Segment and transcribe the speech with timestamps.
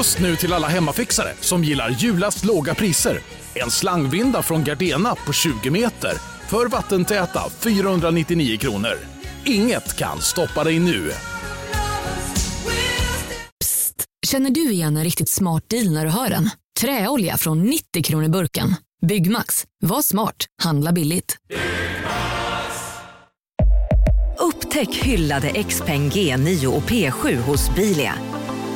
[0.00, 3.20] Just nu till alla hemmafixare som gillar julast låga priser.
[3.54, 6.12] En slangvinda från Gardena på 20 meter
[6.48, 8.98] för vattentäta 499 kronor.
[9.44, 11.10] Inget kan stoppa dig nu.
[14.26, 16.50] Känner du igen en riktigt smart deal när du hör den?
[16.80, 18.74] Träolja från 90 kronor burken.
[19.06, 19.64] Byggmax.
[19.82, 20.46] Var smart.
[20.62, 21.36] Handla billigt.
[24.38, 28.14] Upptäck hyllade XPeng G9 och P7 hos Bilia.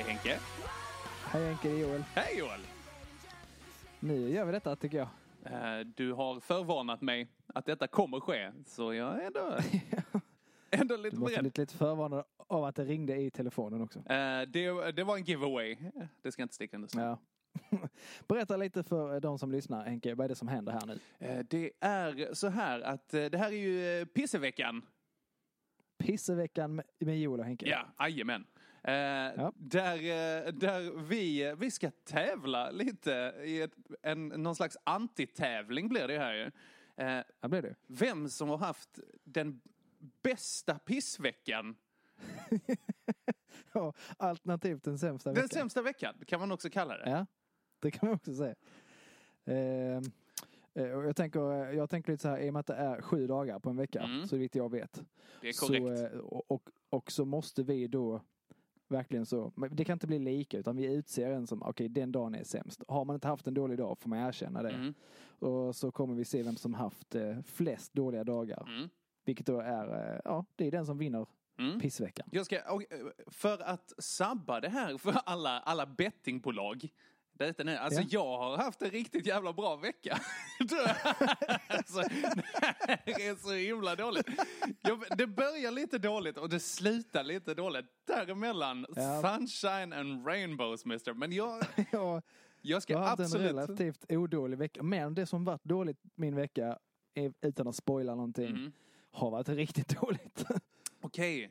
[0.00, 0.38] Det är Henke.
[1.24, 2.04] Hej Henke, det är Joel.
[2.14, 2.60] Hej Joel!
[4.00, 5.08] Nu gör vi detta tycker jag.
[5.44, 9.56] Eh, Du har förvarnat mig att detta kommer ske, så jag är ändå,
[10.70, 11.52] ändå Du lite måste beredd.
[11.52, 13.98] bli lite förvarnad av att det ringde i telefonen också.
[13.98, 15.76] Eh, Det, det var en giveaway.
[16.22, 17.02] Det ska jag inte sticka under stol.
[17.02, 17.18] Ja.
[18.28, 20.98] Berätta lite för de som lyssnar Henke, vad är det som händer här nu?
[21.18, 24.86] Eh, Det är så här att eh, det här är ju eh, pisseveckan.
[25.98, 27.68] Pisseveckan med- med Joel och Henke.
[27.68, 28.46] Ja, jajamän.
[28.82, 35.88] Eh, där, eh, där vi, vi ska tävla lite i ett, en, någon slags antitävling
[35.88, 36.50] blir det här ju.
[36.96, 37.74] Eh, Ja, blir det.
[37.86, 39.60] vem som har haft den
[40.22, 41.76] bästa pissveckan.
[43.72, 45.48] Ja, alternativt den sämsta Den veckan.
[45.48, 47.10] sämsta veckan kan man också kalla det.
[47.10, 47.26] Ja,
[47.80, 48.54] det kan man också säga.
[49.44, 50.02] Ehm,
[50.74, 53.00] eh, jag, tänker, eh, jag tänker lite så här, i och med att det är
[53.02, 54.26] sju dagar på en vecka, Mm.
[54.28, 55.02] så vitt jag vet.
[55.40, 55.98] Det är korrekt.
[55.98, 58.22] Så, eh, och, och, och så måste vi då
[58.90, 62.12] verkligen så, men det kan inte bli lika utan vi utser en som, okej den
[62.12, 62.82] dagen är sämst.
[62.88, 64.70] Har man inte haft en dålig dag får man erkänna det.
[64.70, 64.94] Mm.
[65.38, 68.66] Och så kommer vi se vem som haft eh, flest dåliga dagar.
[68.68, 68.88] Mm.
[69.24, 71.26] Vilket då är, eh, ja det är den som vinner
[71.58, 71.80] Mm.
[71.80, 72.28] pissveckan.
[72.32, 72.62] Jag ska, eh,
[73.26, 76.88] för att sabba det här för alla, alla bettingbolag.
[77.46, 77.76] Detta nu.
[77.76, 78.06] Alltså Ja.
[78.10, 80.18] jag har haft en riktigt jävla bra vecka.
[81.68, 82.02] alltså,
[83.04, 84.26] det är så himla dåligt.
[84.80, 87.86] Jag, det börjar lite dåligt och det slutar lite dåligt.
[88.06, 89.22] Däremellan, Ja.
[89.22, 91.14] sunshine and rainbows mister.
[91.14, 91.62] Men jag,
[91.92, 92.22] jag,
[92.62, 94.82] jag ska jag har haft en relativt odålig vecka.
[94.82, 96.78] Men det som varit dåligt min vecka,
[97.42, 98.72] utan att spoila någonting, Mm.
[99.10, 100.44] har varit riktigt dåligt.
[101.00, 101.50] Okej.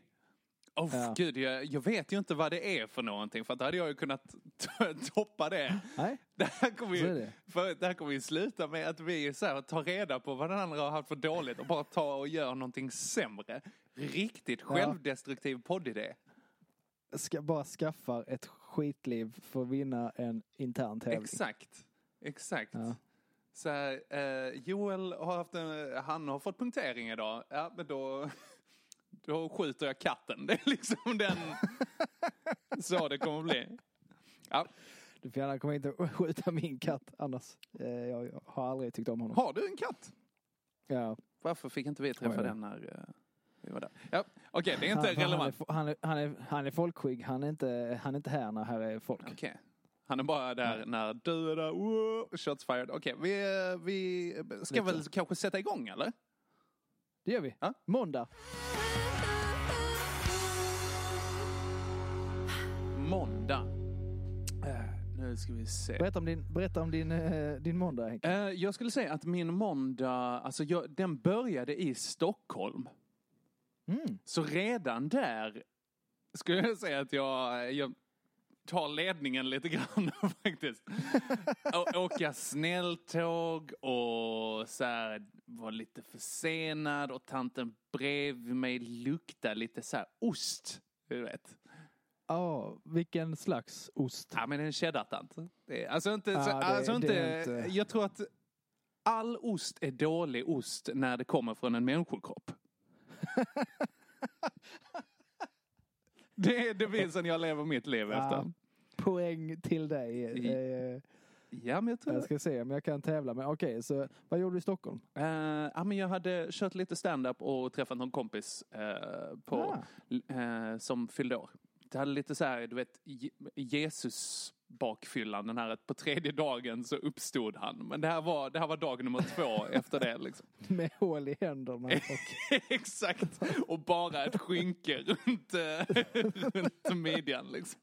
[0.80, 1.14] Oh, Ja.
[1.18, 3.78] Gud, jag, jag vet ju inte vad det är för någonting för att då hade
[3.78, 4.36] jag ju kunnat
[5.14, 5.80] toppa det.
[5.98, 7.34] Nej, Det här kommer ju, det.
[7.48, 10.50] för det här kommer ju sluta med att vi så här, tar reda på vad
[10.50, 13.62] den andra har haft för dåligt och bara tar och gör någonting sämre.
[13.96, 16.14] Riktigt självdestruktiv poddidé.
[17.14, 21.24] Ska bara skaffa ett skitliv för att vinna en intern tävling.
[21.24, 21.86] Exakt.
[22.22, 22.74] Exakt.
[22.74, 22.96] Ja.
[23.54, 27.44] Så här, eh, Joel har haft en, han har fått punktering idag.
[27.50, 28.30] Ja, men då,
[29.26, 30.46] då skjuter jag katten.
[30.48, 31.38] Det är liksom den,
[32.82, 33.78] så det kommer bli.
[34.50, 34.66] Ja.
[35.22, 37.58] Du får gärna komma hit och skjuta min katt annars.
[37.80, 39.38] Eh, jag har aldrig tyckt om honom.
[39.38, 40.14] Har du en katt?
[40.88, 41.18] Ja.
[41.42, 42.44] Varför fick inte vi träffa Oj, oj.
[42.44, 43.14] den när eh,
[43.62, 43.90] vi var där?
[44.12, 45.62] Ja, okej, det är inte han, han, relevant.
[45.62, 48.52] är, han, är, han, är, han är folkskygg, han är, inte, han är inte här
[48.52, 49.32] när här är folk.
[49.32, 49.58] Okej.
[50.08, 52.38] Han är bara där när du är där.
[52.38, 52.90] Shots fired.
[52.92, 54.86] Okej, vi, eh, vi ska Lite.
[54.86, 56.12] väl kanske sätta igång eller?
[57.26, 57.56] Det gör vi.
[57.60, 57.74] Ja.
[57.86, 58.28] Måndag.
[63.10, 63.62] Måndag.
[64.66, 65.98] Eh, nu ska vi se.
[65.98, 68.30] Berätta om din, berätta om din, eh, din måndag Henke.
[68.32, 72.90] Eh, jag skulle säga att min måndag, alltså jag, den började i Stockholm.
[73.88, 74.18] Mm.
[74.26, 75.64] Så redan där
[76.34, 77.94] skulle jag säga att jag, jag
[78.66, 80.12] tar ledningen lite grann
[80.44, 80.84] faktiskt.
[81.74, 89.82] Å- Åka snälltåg och så här, var lite försenad och tanten bredvid mig luktade lite
[89.82, 90.82] så här ost.
[91.08, 91.56] Du vet.
[92.30, 94.34] Ja, vilken slags ost?
[94.36, 95.36] Ja men en cheddartant.
[95.90, 98.22] Alltså inte, Ja, så, det- alltså inte, inte- jag tror att
[99.04, 102.52] all ost är dålig ost när det kommer från en människokropp.
[106.36, 108.52] det är devisen jag lever mitt liv Ja, efter.
[108.96, 110.16] Poäng till dig.
[110.22, 111.02] I- Eh,
[111.52, 113.34] Ja men jag tror jag ska se om jag kan tävla.
[113.34, 115.00] Men okej, så vad gjorde du i Stockholm?
[115.16, 115.24] Eh,
[115.76, 120.34] ja, men jag hade kört lite stand-up och träffat någon kompis eh, på, Ah.
[120.34, 121.50] eh, som fyllde år.
[121.92, 125.48] Det hade lite så här, du vet, Je- Jesus bakfyllan.
[125.48, 127.78] Den här att på tredje dagen så uppstod han.
[127.88, 130.18] Men det här var, det här var dag nummer två efter det.
[130.18, 130.48] Liksom.
[130.68, 131.88] Med hål i händerna.
[131.88, 132.62] Och...
[132.72, 133.42] Exakt.
[133.68, 135.96] Och bara ett skynke runt, eh,
[136.54, 137.48] runt midjan.
[137.52, 137.80] Liksom.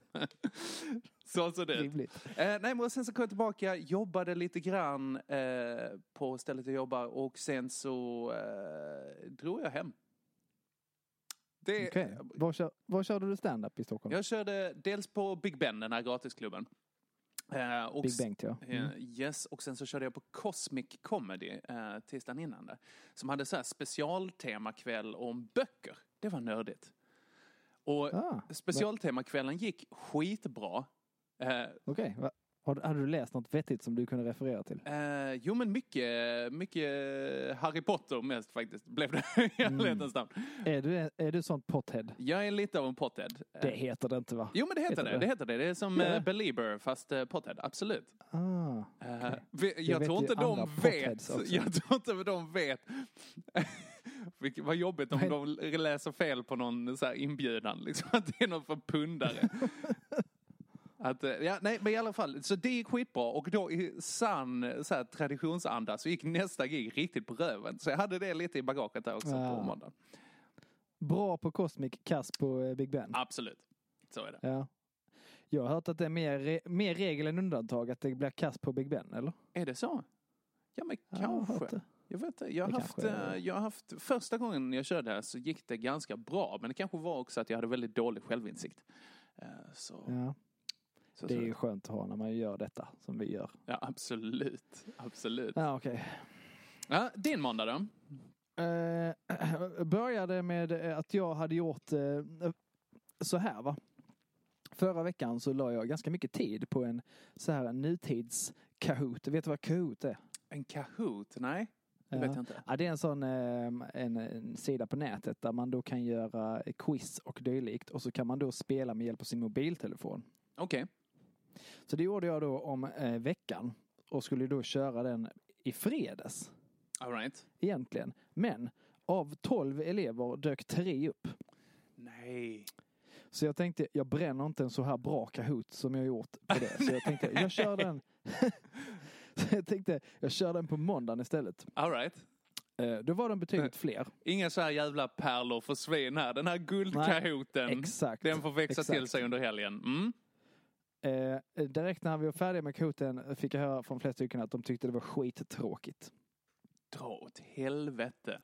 [1.26, 1.94] Så såg det ut.
[2.36, 6.74] Eh, nej, men sen så kom jag tillbaka, jobbade lite grann eh, på stället jag
[6.74, 9.92] jobbar och sen så eh, drog jag hem.
[11.66, 12.18] Det, Okej.
[12.20, 14.14] Var, kör, var körde du stand-up i Stockholm?
[14.14, 16.66] Jag körde dels på Big Ben, den här gratisklubben.
[17.52, 18.56] Eh, och Big Bengt ja.
[18.68, 18.90] Eh, Mm.
[18.98, 22.78] Yes, och sen så körde jag på Cosmic Comedy eh, tisdagen innan där.
[23.14, 25.98] Som hade så här specialtemakväll om böcker.
[26.20, 26.92] Det var nördigt.
[27.84, 30.84] Och Ah, specialtemakvällen gick skitbra.
[31.38, 32.14] Eh, Okej.
[32.18, 32.30] Va-
[32.66, 34.80] har- Hade du läst något vettigt som du kunde referera till?
[34.84, 36.84] Eh, jo men mycket, mycket
[37.58, 39.22] Harry Potter mest faktiskt blev det
[39.58, 39.80] i Mm.
[39.80, 40.30] ärlighetens namn.
[40.64, 42.12] Är du, är du sånt pothead?
[42.16, 43.28] Jag är lite av en pothead.
[43.54, 44.50] Eh, Det heter det inte va?
[44.54, 45.10] Jo men det heter, heter det.
[45.10, 45.18] det.
[45.18, 45.56] det heter det.
[45.56, 46.16] Det är som Ja.
[46.16, 48.08] uh, Belieber fast uh, pothead, absolut.
[48.30, 51.40] Ah, Eh, vi- jag vet tror inte de vet, också.
[51.46, 52.80] jag tror inte de vet.
[54.62, 55.44] Vad jobbigt om de
[55.78, 59.48] läser fel på någon så här inbjudan, liksom, att det är någon för pundare.
[61.10, 63.96] Att, eh, ja, nej, men i alla fall, så det gick skitbra och då i
[64.00, 67.78] sann så här, traditionsanda så gick nästa gig riktigt på röven.
[67.78, 69.56] Så jag hade det lite i bagaget där också Ja.
[69.56, 69.92] på måndagen.
[70.98, 73.10] bra på Cosmic, kass på eh, Big Ben.
[73.14, 73.58] Absolut,
[74.10, 74.38] så är det.
[74.48, 74.66] Ja.
[75.48, 78.58] Jag har hört att det är mer, mer regel än undantag att det blir kass
[78.58, 79.32] på Big Ben, eller?
[79.52, 80.02] Är det så?
[80.74, 81.66] Ja men Ja, kanske.
[81.76, 81.80] det.
[82.08, 82.56] Jag vet inte.
[82.56, 85.76] Jag haft, är- eh, jag har haft, första gången jag körde här så gick det
[85.76, 86.58] ganska bra.
[86.60, 88.80] Men det kanske var också att jag hade väldigt dålig självinsikt.
[89.74, 90.34] Så, Ja.
[91.18, 93.50] Så, Det är ju skönt att ha när man gör detta som vi gör.
[93.66, 94.86] Ja, absolut.
[94.96, 95.56] Absolut.
[95.56, 96.04] Ja, okej.
[96.88, 97.86] Ja, din måndag då?
[98.62, 102.50] Eh, började med eh, att jag hade gjort eh,
[103.20, 103.76] så här va.
[104.70, 107.02] Förra veckan så la jag ganska mycket tid på en
[107.36, 109.28] så här nutids Kahoot.
[109.28, 110.18] Vet du vad Kahoot är?
[110.48, 111.36] En Kahoot?
[111.40, 111.66] Nej,
[112.08, 112.62] det vet jag inte.
[112.66, 116.04] Ja, det är en sån eh, en, en sida på nätet där man då kan
[116.04, 120.22] göra quiz och dylikt och så kan man då spela med hjälp av sin mobiltelefon.
[120.56, 120.86] Okej.
[121.86, 123.72] Så det gjorde jag då om eh, veckan
[124.10, 125.28] och skulle då köra den
[125.64, 126.50] i fredags
[127.00, 127.46] All right.
[127.60, 128.12] egentligen.
[128.34, 128.70] Men
[129.06, 131.28] av 12 elever dök tre upp.
[131.94, 132.64] Nej.
[133.30, 136.54] Så jag tänkte, jag bränner inte en så här bra Kahoot som jag gjort på
[136.58, 136.84] det.
[136.84, 138.00] Så jag tänkte, jag kör den.
[139.34, 141.66] så jag tänkte, jag kör den på måndagen istället.
[141.74, 142.24] All right.
[142.76, 144.06] Eh, Då var den betydligt fler.
[144.24, 146.34] Inga så här jävla pärlor försvinn här.
[146.34, 147.78] Den här guldkahoten.
[147.78, 148.22] Exakt.
[148.22, 148.98] Den får växa Exakt.
[148.98, 149.74] till sig under helgen.
[149.84, 150.12] Mm.
[151.06, 154.50] Eh, direkt när vi var färdiga med Kahooten fick jag höra från flera stycken att
[154.50, 156.12] de tyckte det var skittråkigt.
[156.98, 158.40] Dra åt helvete.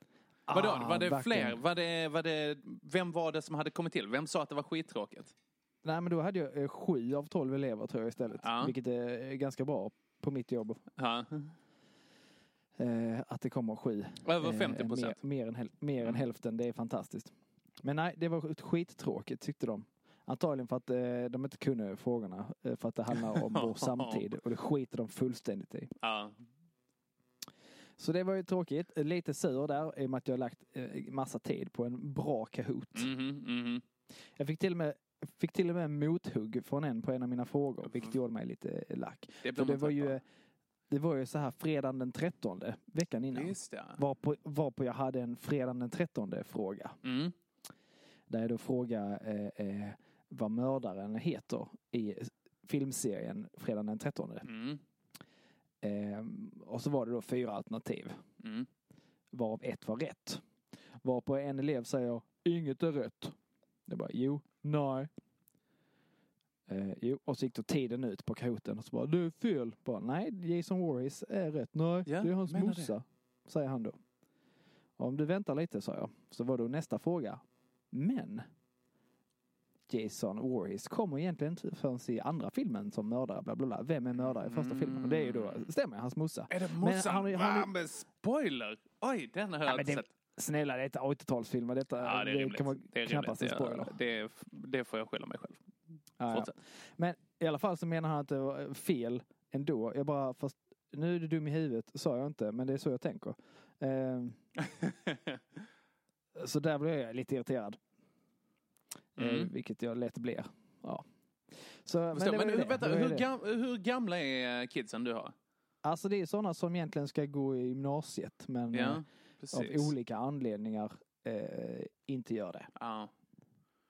[0.46, 1.48] Vadå, Ah, var det verkligen.
[1.50, 1.56] fler?
[1.62, 4.08] Var det, var det, vem var det som hade kommit till?
[4.08, 5.34] Vem sa att det var skittråkigt?
[5.82, 8.40] Nej men då hade jag eh, sju av tolv elever tror jag istället.
[8.44, 8.62] Ja.
[8.66, 10.78] Vilket är ganska bra på mitt jobb.
[10.94, 11.24] Ja.
[12.76, 14.04] Eh, att det kommer sju.
[14.26, 15.22] Över Eh, 50 procent.
[15.22, 17.32] Mer, mer, än, mer än hälften, det är fantastiskt.
[17.82, 19.84] Men nej, det var skittråkigt tyckte de.
[20.24, 22.46] Antagligen för att eh, de inte kunde frågorna.
[22.62, 24.34] Eh, för att det handlar om vår samtid.
[24.34, 25.88] Och det skiter de fullständigt i.
[26.00, 26.30] Ja.
[27.96, 28.92] Så det var ju tråkigt.
[28.96, 32.12] Lite sur där i och med att jag har lagt eh, massa tid på en
[32.12, 33.04] bra Kahoot.
[33.04, 33.80] Mhm, mhm.
[34.36, 34.94] Jag fick till och med
[35.38, 38.46] Fick till och med mothugg från en på en av mina frågor, vilket gjorde mig
[38.46, 39.30] lite lack.
[39.42, 40.20] Det För det var ju, av.
[40.88, 43.46] det var ju så här fredagen den 13, veckan innan.
[43.46, 43.84] Just det.
[43.98, 46.90] Varpå, varpå jag hade en fredagen den 13 fråga.
[47.04, 47.32] Mm.
[48.26, 49.88] Där jag då frågade eh, eh,
[50.32, 52.14] vad mördaren heter i
[52.62, 54.30] filmserien fredagen den 13.
[54.38, 54.78] Mm.
[55.80, 56.24] Eh,
[56.66, 58.12] och så var det då fyra alternativ.
[58.44, 58.66] Mm.
[59.30, 60.42] Varav ett var rätt.
[61.02, 63.32] Varpå en elev säger inget är rätt.
[63.84, 65.08] Jag bara jo, nej.
[66.66, 69.30] Eh, jo, och så gick då tiden ut på Kahooten och så bara det är
[69.30, 69.74] fel.
[69.84, 71.74] Bara, nej, Jason Voorhees är rätt.
[71.74, 73.02] Nej, Ja, det är hans morsa.
[73.44, 73.92] Säger han då.
[74.96, 76.10] Om du väntar lite, sa jag.
[76.30, 77.40] Så var då nästa fråga.
[77.90, 78.42] Men
[79.94, 83.42] Jason Voorhees kommer egentligen inte förrän i andra filmen som mördare.
[83.42, 83.82] Bla bla bla.
[83.82, 85.02] Vem är mördare i första filmen?
[85.02, 86.46] Och det är ju då, stämmer hans morsa.
[86.50, 87.14] Är det Men morsan?
[87.14, 88.78] han- han- Va, men spoiler!
[89.00, 90.06] Oj, den har jag Ja, men inte det- sett.
[90.36, 91.74] Snälla, det är ett 80-talsfilm.
[91.74, 92.56] Detta Ja, det är rimligt.
[92.56, 93.64] kan vara det är knappast en rimligt.
[93.68, 93.86] spoiler.
[93.98, 95.54] Det, det, det får jag skylla mig själv.
[96.18, 96.52] Ja, ja.
[96.96, 99.92] Men i alla fall så menar han att det var fel ändå.
[99.94, 100.56] Jag bara, fast
[100.92, 103.34] nu är du dum i huvudet, sa jag inte, men det är så jag tänker.
[103.80, 104.32] Ehm,
[106.44, 107.76] så där blev jag lite irriterad.
[109.20, 109.48] Eh, Mm.
[109.52, 110.44] vilket jag lätt blir.
[110.82, 111.04] Ja.
[111.84, 115.32] Så, men Förstår, men hur, vänta, hur, gam, hur gamla är kidsen du har?
[115.80, 119.04] Alltså det är sådana som egentligen ska gå i gymnasiet men eh, Ja, av
[119.40, 119.88] precis.
[119.92, 120.92] olika anledningar
[121.24, 122.66] eh, inte gör det.
[122.80, 123.08] Ja.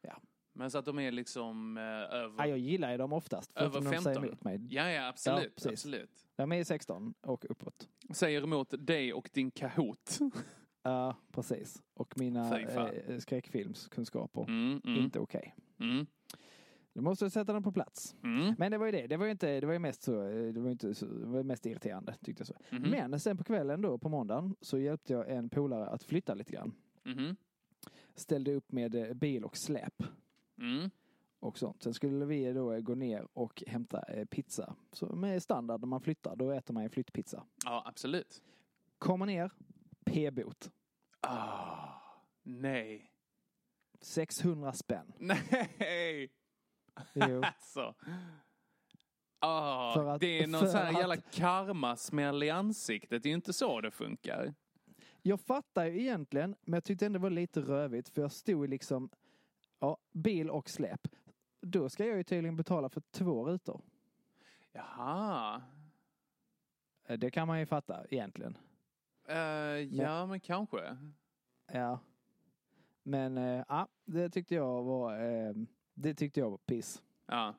[0.03, 0.21] Ja.
[0.53, 2.35] Men så att de är liksom eh, över...
[2.39, 3.53] Ja, jag gillar ju dem oftast.
[3.55, 4.25] Över Förutom när de säger 15.
[4.29, 4.75] emot mig.
[4.75, 5.61] Ja, ja, absolut.
[5.65, 6.27] Ja, absolut.
[6.37, 7.89] De är 16 och uppåt.
[8.15, 10.19] Säger emot dig och din Kahoot.
[10.83, 11.83] Ja, precis.
[11.95, 14.43] Och mina eh, skräckfilmskunskaper.
[14.43, 15.55] Mm, mm, Inte okej.
[15.81, 16.07] mm,
[16.93, 18.17] Du måste sätta den på plats.
[18.25, 18.55] mm.
[18.59, 19.07] Men det var ju det.
[19.07, 21.27] Det var ju inte, det var ju mest så, eh, det var inte så, det
[21.27, 22.55] var mest irriterande tyckte jag så.
[22.77, 22.91] Mhm.
[22.91, 26.53] Men sen på kvällen då, på måndagen, så hjälpte jag en polare att flytta lite
[26.53, 26.75] grann.
[27.05, 27.37] Mhm.
[28.15, 30.03] Ställde upp med eh, bil och släp
[30.59, 30.91] Mm.
[31.41, 31.83] och sånt.
[31.83, 34.75] Sen skulle vi då eh, gå ner och hämta pizza.
[34.93, 37.45] Så med standard när man flyttar, då äter man ju flyttpizza.
[37.65, 38.43] Ja, absolut.
[38.99, 39.51] Kommer ner,
[40.05, 40.71] p-bot.
[41.21, 41.89] Ah,
[42.43, 43.11] nej.
[44.01, 45.13] 600 spänn.
[45.19, 46.33] Nej!
[47.15, 47.43] Jo.
[47.45, 47.95] Alltså.
[49.39, 53.23] Ah, att- det är någon sån här att- jävla karmasmäll i ansiktet.
[53.23, 54.55] Det är ju inte så det funkar.
[55.23, 58.69] Jag fattar ju egentligen, men jag tyckte ändå det var lite rövigt för jag stod
[58.69, 59.09] liksom,
[59.79, 61.01] ja, bil och släp.
[61.61, 63.81] Då ska jag ju tydligen betala för två rutor.
[64.73, 65.63] Jaha.
[67.09, 68.59] Eh, Det kan man ju fatta egentligen.
[69.29, 69.37] Eh,
[69.81, 70.97] ja, men kanske.
[71.73, 72.01] Ja.
[73.03, 75.53] Men eh, ja, det tyckte jag var, eh,
[75.95, 77.03] det tyckte jag var piss.
[77.27, 77.55] Ja.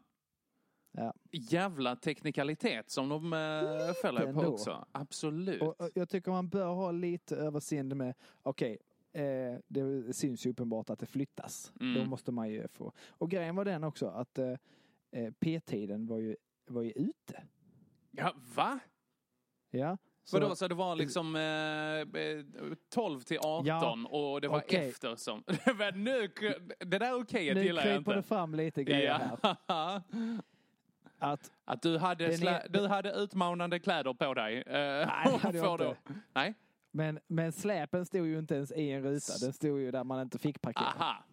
[0.92, 1.14] Ja.
[1.32, 4.46] Jävla teknikalitet som de uh, fäller på ändå.
[4.46, 4.86] också.
[4.92, 5.62] Absolut.
[5.62, 8.78] Och, och jag tycker man bör ha lite överseende med, okej,
[9.14, 11.74] eh, det syns ju uppenbart att det flyttas.
[11.80, 11.94] Mm.
[11.94, 12.94] Då måste man ju få.
[13.08, 14.56] Och grejen var den också att eh,
[15.40, 17.44] P-tiden var ju, var ju ute.
[18.12, 18.80] Ja, va?
[19.70, 19.98] Ja.
[20.26, 22.44] Så, Vadå, så det var liksom eh, eh,
[22.94, 24.90] 12 till 18 Ja, och det var okej.
[24.90, 25.44] efter som...
[25.78, 26.32] Men nu,
[26.80, 28.14] det där okejet nu gillar jag kryper inte.
[28.16, 29.56] det fram lite grejer här.
[29.68, 30.02] Ja.
[31.20, 34.58] Att, Att du hade, slä, är- du hade utmanande kläder på dig.
[34.58, 35.84] Eh, Nej, det hade jag inte.
[35.84, 35.96] då-
[36.34, 36.54] Nej,
[36.92, 39.34] men, men släpen stod ju inte ens i en ruta.
[39.42, 40.86] Den stod ju där man inte fick parkera.
[40.86, 41.24] aha.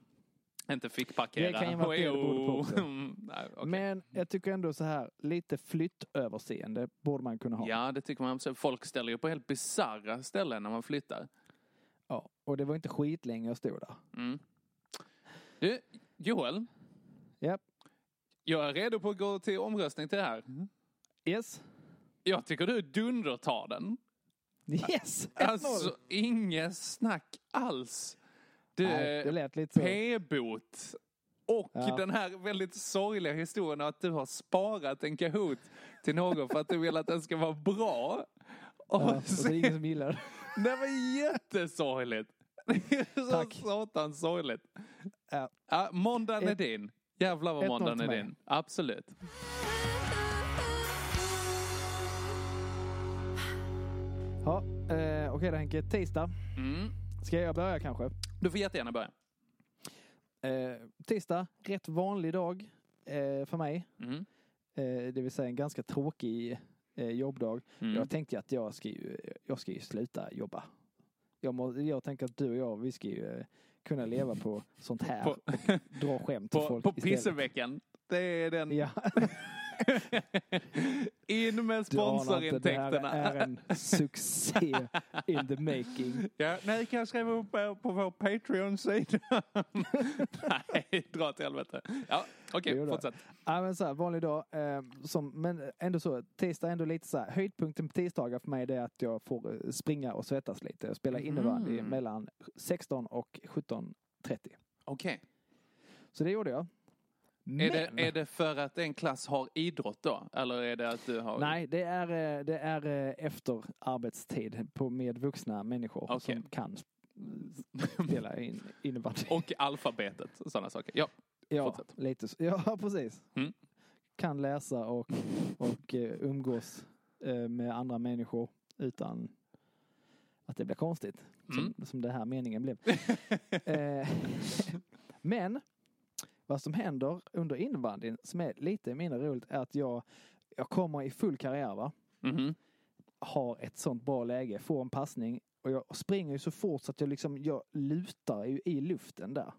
[0.73, 1.53] Inte fick parkera.
[1.53, 2.77] Det kan ju vara det det på också.
[2.81, 3.67] Mm, Nej, okej.
[3.67, 7.69] Men jag tycker ändå så här, lite flyttöverseende borde man kunna ha.
[7.69, 8.33] Ja, det tycker man.
[8.33, 8.59] absolut.
[8.59, 11.29] Folk ställer ju på helt bisarra ställen när man flyttar.
[12.09, 13.95] Ja, och det var inte skitlänge jag stod där.
[14.17, 14.39] Mm.
[15.59, 15.81] Du,
[16.17, 16.67] Joel.
[17.41, 17.61] Japp.
[18.45, 20.45] Jag är redo på att gå till omröstning till det här.
[21.25, 21.63] Yes.
[22.23, 23.97] Jag tycker du dundertar den.
[24.67, 25.29] Yes!
[25.29, 25.45] 1-0.
[25.47, 28.19] Alltså, inget snack alls.
[28.81, 29.81] Du, Nej, det lät lite så.
[29.81, 30.95] P-bot.
[31.47, 31.97] Och Ja.
[31.97, 35.59] den här väldigt sorgliga historien att du har sparat en Kahoot
[36.05, 38.27] till någon för att du vill att den ska vara bra.
[38.89, 40.63] Och Ja, och så är det ingen som gillar det.
[40.71, 40.87] Det var
[41.23, 42.31] jättesorgligt.
[42.67, 43.55] Det är så Tack.
[43.55, 44.63] satans sorgligt.
[45.31, 45.49] Ja.
[45.71, 46.91] Ja, måndagen är Ett- din.
[47.19, 48.17] Jävlar vad 1-0 måndagen är mig.
[48.17, 48.35] din.
[48.45, 49.07] Absolut.
[54.45, 54.63] Ja,
[54.95, 56.31] eh, Okej då Henke, tisdag.
[56.57, 56.89] Mm.
[57.25, 58.11] Ska jag börja kanske?
[58.41, 59.11] Du får jättegärna börja.
[60.43, 62.71] Eh, tisdag, rätt vanlig dag
[63.05, 63.87] eh, för mig.
[63.99, 64.25] Mm.
[64.75, 66.59] Eh, det vill säga en ganska tråkig
[66.95, 67.63] eh, jobbdag.
[67.79, 67.95] Mm.
[67.95, 70.65] Jag tänkte att jag ska ju, jag ska ju sluta jobba.
[71.41, 73.45] Jag, må, jag tänker att du och jag, vi ska ju eh,
[73.83, 75.25] kunna leva på sånt här.
[75.25, 75.41] På, och
[76.01, 77.81] dra skämt till på, folk på pisseveckan.
[78.07, 78.71] Det är den.
[78.71, 78.91] Ja,
[81.27, 83.13] In med inte, det här sponsorintäkterna.
[83.13, 84.89] är en succé
[85.27, 86.29] in the making.
[86.37, 89.19] Ja, nej, kan jag skriva upp er på vår Patreon-sida?
[90.75, 91.81] nej, dra till helvete.
[92.09, 92.87] Ja, okej, då.
[92.87, 93.15] fortsätt.
[93.45, 94.45] Ja, men så här, vanlig dag.
[94.51, 97.31] Eh, som, men ändå så, tisdag är ändå lite så här.
[97.31, 100.87] Höjdpunkten på tisdagar för mig det är att jag får eh, springa och svettas lite.
[100.87, 101.87] Jag spelar innebandy Mm.
[101.91, 104.39] mellan 16 och 17.30.
[104.85, 105.21] Okej.
[106.13, 106.67] Så det gjorde jag.
[107.51, 110.29] Men, Är, det, är det för att en klass har idrott då?
[110.33, 111.39] Eller är det att du har...
[111.39, 116.35] Nej, det är, eh, det är eh, efter arbetstid på, med vuxna människor Okej.
[116.35, 119.23] som kan sp- spela in, innebandy.
[119.31, 120.93] Och alfabetet och sådana saker.
[120.95, 121.09] Ja.
[121.49, 121.99] ja, fortsätt.
[121.99, 122.27] lite.
[122.39, 123.23] Ja, precis.
[123.35, 123.53] Mm.
[124.17, 125.11] Kan läsa och,
[125.59, 126.85] och eh, umgås
[127.49, 129.29] med andra människor utan
[130.47, 131.17] att det blir konstigt.
[131.53, 131.75] Mm.
[131.75, 132.77] Som, som det här meningen blev.
[135.23, 135.61] Men
[136.51, 140.03] vad som händer under innebandyn som är lite mindre roligt är att jag,
[140.57, 141.93] jag kommer i full karriär va.
[142.21, 142.55] Mhm.
[143.19, 146.91] Har ett sånt bra läge, får en passning och jag springer ju så fort så
[146.91, 149.53] att jag liksom, jag lutar ju i luften där.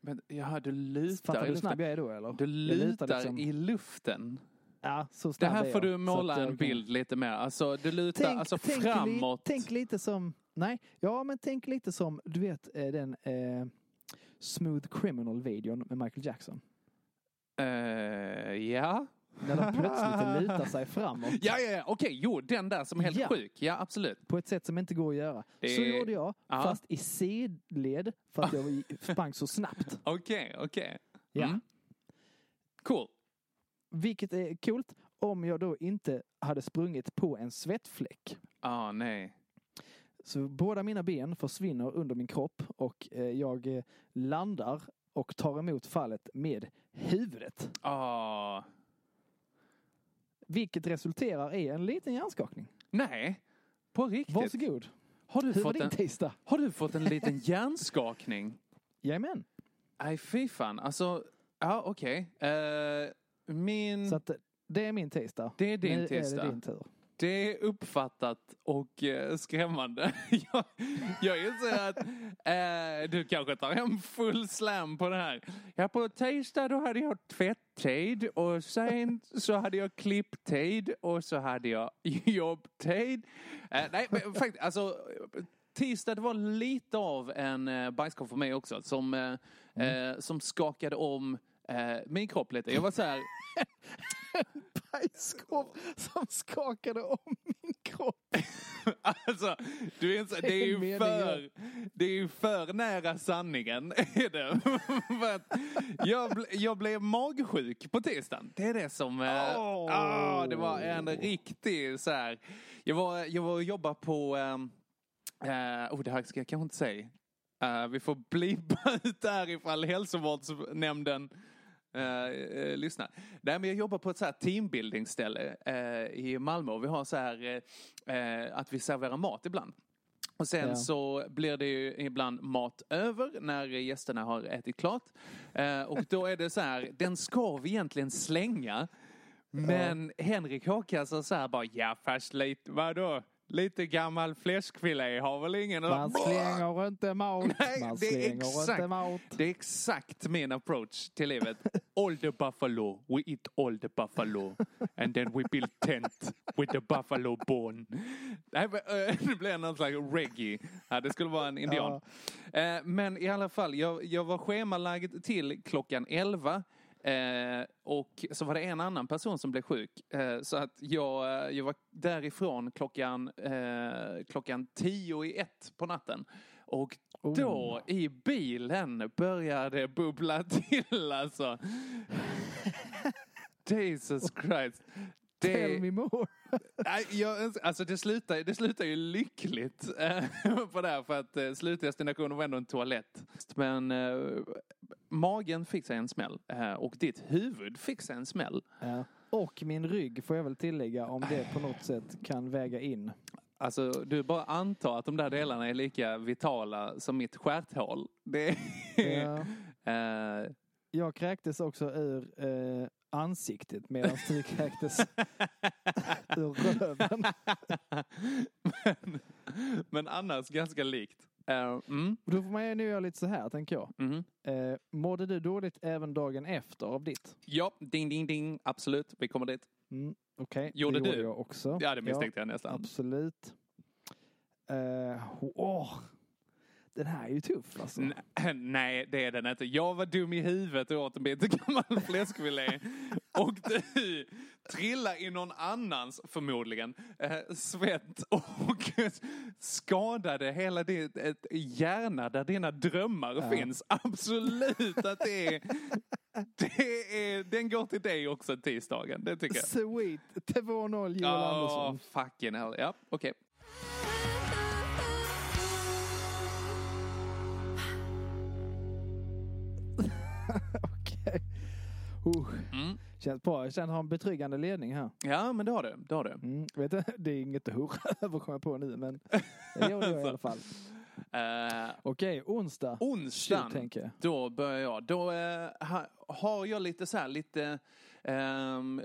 [0.00, 2.32] Men jaha, du lutar Fattar du hur snabb jag är då eller?
[2.32, 4.38] Du Jag lutar liksom- i luften.
[4.80, 7.30] Ja, så Det snabb här är får du måla en bild lite mer.
[7.30, 9.40] Alltså du lutar Tänk, alltså tänk, framåt.
[9.40, 13.66] Li, tänk lite som, nej, ja men tänk lite som, du vet eh, den eh,
[14.44, 16.60] Smooth Criminal-videon med Michael Jackson.
[17.56, 17.64] Eh,
[18.54, 19.06] ja.
[19.48, 21.30] När de plötsligt lutar sig framåt.
[21.42, 23.28] Ja, ja, ja, okej, jo, den där som är helt Ja.
[23.28, 23.62] sjuk.
[23.62, 24.28] Ja, absolut.
[24.28, 25.44] På ett sätt som inte går att göra.
[25.60, 26.62] Det- Så gjorde jag, Ja.
[26.62, 29.98] fast i sidled för att jag sprang så snabbt.
[30.04, 30.98] Okej, okej.
[31.32, 31.44] Ja.
[31.46, 31.60] Mm.
[32.82, 33.08] Cool.
[33.90, 38.36] Vilket är coolt om jag då inte hade sprungit på en svettfläck.
[38.60, 39.34] Ah, nej.
[40.26, 45.58] Så båda mina ben försvinner under min kropp och eh, jag eh, landar och tar
[45.58, 47.70] emot fallet med huvudet.
[47.80, 48.62] Ah,
[50.46, 52.66] Vilket resulterar i en liten hjärnskakning.
[52.90, 53.40] nej.
[53.92, 54.36] På riktigt?
[54.36, 54.86] Varsågod.
[55.26, 56.32] Har du, Hur var fått din en, tisdag?
[56.44, 58.58] har du fått en liten hjärnskakning?
[59.00, 59.44] Jajamän.
[60.02, 60.78] Nej, fy fan.
[60.78, 61.24] Alltså,
[61.58, 62.26] ja, okej.
[62.38, 63.08] Eh,
[63.46, 64.10] min...
[64.10, 64.30] Så att
[64.66, 65.52] det är min tisdag.
[65.58, 66.42] Det är din nu tisdag.
[66.42, 66.82] är det din tur.
[67.16, 70.12] Det är uppfattat och eh, skrämmande.
[70.52, 70.64] jag,
[71.22, 71.98] jag inser att
[72.44, 75.40] eh, du kanske tar hem full slam på det här.
[75.74, 81.38] Ja, på tisdag då hade jag tvätttid och sen så hade jag klipptid och så
[81.38, 81.90] hade jag
[82.24, 83.26] jobbtid.
[83.70, 84.96] Eh, nej, men faktiskt, alltså
[85.74, 90.40] tisdag det var lite av en eh, bajskorv för mig också som, eh, eh, som
[90.40, 92.74] skakade om eh, min kropp lite.
[92.74, 93.20] Jag var så här,
[94.92, 98.36] Bajskorv som skakade om min kropp.
[99.02, 99.56] Alltså,
[99.98, 101.50] du inser, det är ju för,
[101.94, 103.92] det är ju för nära sanningen.
[103.96, 104.60] Är det.
[105.20, 105.60] för att
[106.04, 108.52] jag, ble, jag blev magsjuk på tisdagen.
[108.56, 109.20] Det är det som...
[109.20, 109.88] Åh.
[109.90, 112.38] ah, det var en riktig så här.
[112.84, 114.36] Jag var, jag var och jobbade på...
[115.44, 117.08] eh, oh, det här ska jag kanske inte säga.
[117.62, 121.30] Eh, vi får blipa ut där ifall hälsovårdsnämnden
[121.94, 123.10] eh, eh, lyssnar.
[123.40, 127.04] Nej, men jag jobbar på ett så här teambuildingställe eh, i Malmö och vi har
[127.04, 127.62] så här
[128.06, 129.74] eh, eh, att vi serverar mat ibland.
[130.36, 130.74] Och sen Ja.
[130.74, 135.02] så blir det ju ibland mat över när gästerna har ätit klart.
[135.54, 138.88] Eh, och då är det så här, den ska vi egentligen slänga.
[139.50, 143.22] Men Henrik Håkan sa så här bara, ja fast lite, vadå?
[143.48, 145.82] Lite gammal fläskfilé har väl ingen...
[145.82, 147.44] Man slänger inte mat.
[147.58, 149.20] Nej, Man det är exakt- mat.
[149.30, 151.56] Det är exakt min approach till livet.
[151.96, 154.56] All the buffalo, we eat all the buffalo.
[154.96, 157.86] And then we build tent with the buffalo bone.
[158.56, 158.70] Äh,
[159.20, 160.58] det blev någon slags reggae.
[160.88, 162.00] Ja, det skulle vara en indian.
[162.52, 166.62] Eh, men i alla fall, jag, jag var schemalagd till klockan 11.
[167.04, 170.12] Eh, och så var det en annan person som blev sjuk.
[170.14, 175.86] Eh, så att jag, eh, jag var därifrån klockan, eh, klockan tio i ett på
[175.86, 176.24] natten.
[176.66, 181.58] Och då i bilen började bubbla till alltså.
[183.70, 184.82] Jesus Christ.
[185.44, 186.26] Tell Det, me more.
[186.84, 190.24] Nej, jag, alltså det slutar, det slutar ju lyckligt eh,
[190.72, 193.24] på det här för att eh, slutdestinationen var ändå en toalett.
[193.54, 194.18] Men eh,
[195.08, 198.62] magen fick sig en smäll eh, och ditt huvud fick sig en smäll.
[198.80, 199.04] Ja.
[199.30, 203.10] Och min rygg får jag väl tillägga om det på något sätt kan väga in.
[203.58, 208.08] Alltså du bara antar att de där delarna är lika vitala som mitt stjärthål.
[208.24, 208.56] Det är,
[209.24, 209.38] Ja.
[210.44, 210.50] eh,
[210.90, 214.98] Jag kräktes också ur eh, ansiktet medan du kräktes
[216.36, 217.24] ur röven.
[218.62, 219.20] men,
[219.90, 221.28] men annars ganska likt.
[221.46, 223.92] Eh, mm, Då får man ju nu göra lite så här tänker jag.
[223.98, 224.24] mhm.
[224.46, 227.36] Eh, mådde du dåligt även dagen efter av ditt?
[227.46, 229.14] Ja, ding ding ding, absolut.
[229.18, 229.66] Vi kommer dit.
[229.90, 231.10] Mm, Okej, Gjorde det du?
[231.10, 231.78] gjorde jag också.
[231.80, 232.74] Ja, det misstänkte jag nästan.
[232.74, 233.54] Absolut.
[234.70, 235.98] Eh, åh,
[236.94, 238.00] den här är ju tuff alltså.
[238.00, 238.14] N-
[238.72, 239.64] Nej, det är den inte.
[239.64, 242.80] Jag var dum i huvudet och åt en bit gammal fläskfilé.
[243.38, 244.26] Och du
[244.70, 248.90] trillar i någon annans, förmodligen, eh, svett och
[249.58, 253.82] skadade hela ditt ett hjärna där dina drömmar finns.
[253.88, 255.62] Absolut att det är,
[256.56, 256.78] det
[257.34, 257.44] är...
[257.44, 259.64] Den går till dig också tisdagen, det tycker jag.
[259.68, 261.98] Sweet, 2-0 Joel Oh, Andersson.
[262.12, 262.74] fucking hell.
[262.78, 263.32] Ja, okej.
[270.82, 271.40] Okej.
[272.26, 272.98] Uh, Mm.
[273.18, 273.66] Känns bra.
[273.66, 275.10] Jag har en betryggande ledning här.
[275.24, 275.94] Ja, men det har du.
[276.08, 276.30] Det har du.
[276.30, 279.20] Mm, vet du, det är inget att hurra över kommer jag på nu, men
[279.74, 280.58] det gjorde jag i alla fall.
[281.32, 282.98] Eh, Okej, onsdag.
[283.60, 284.10] Shoot, tänker jag.
[284.20, 285.04] Då börjar jag.
[285.04, 285.30] Då
[285.80, 287.78] ha, har jag lite så här, lite,
[288.22, 289.02] ehm,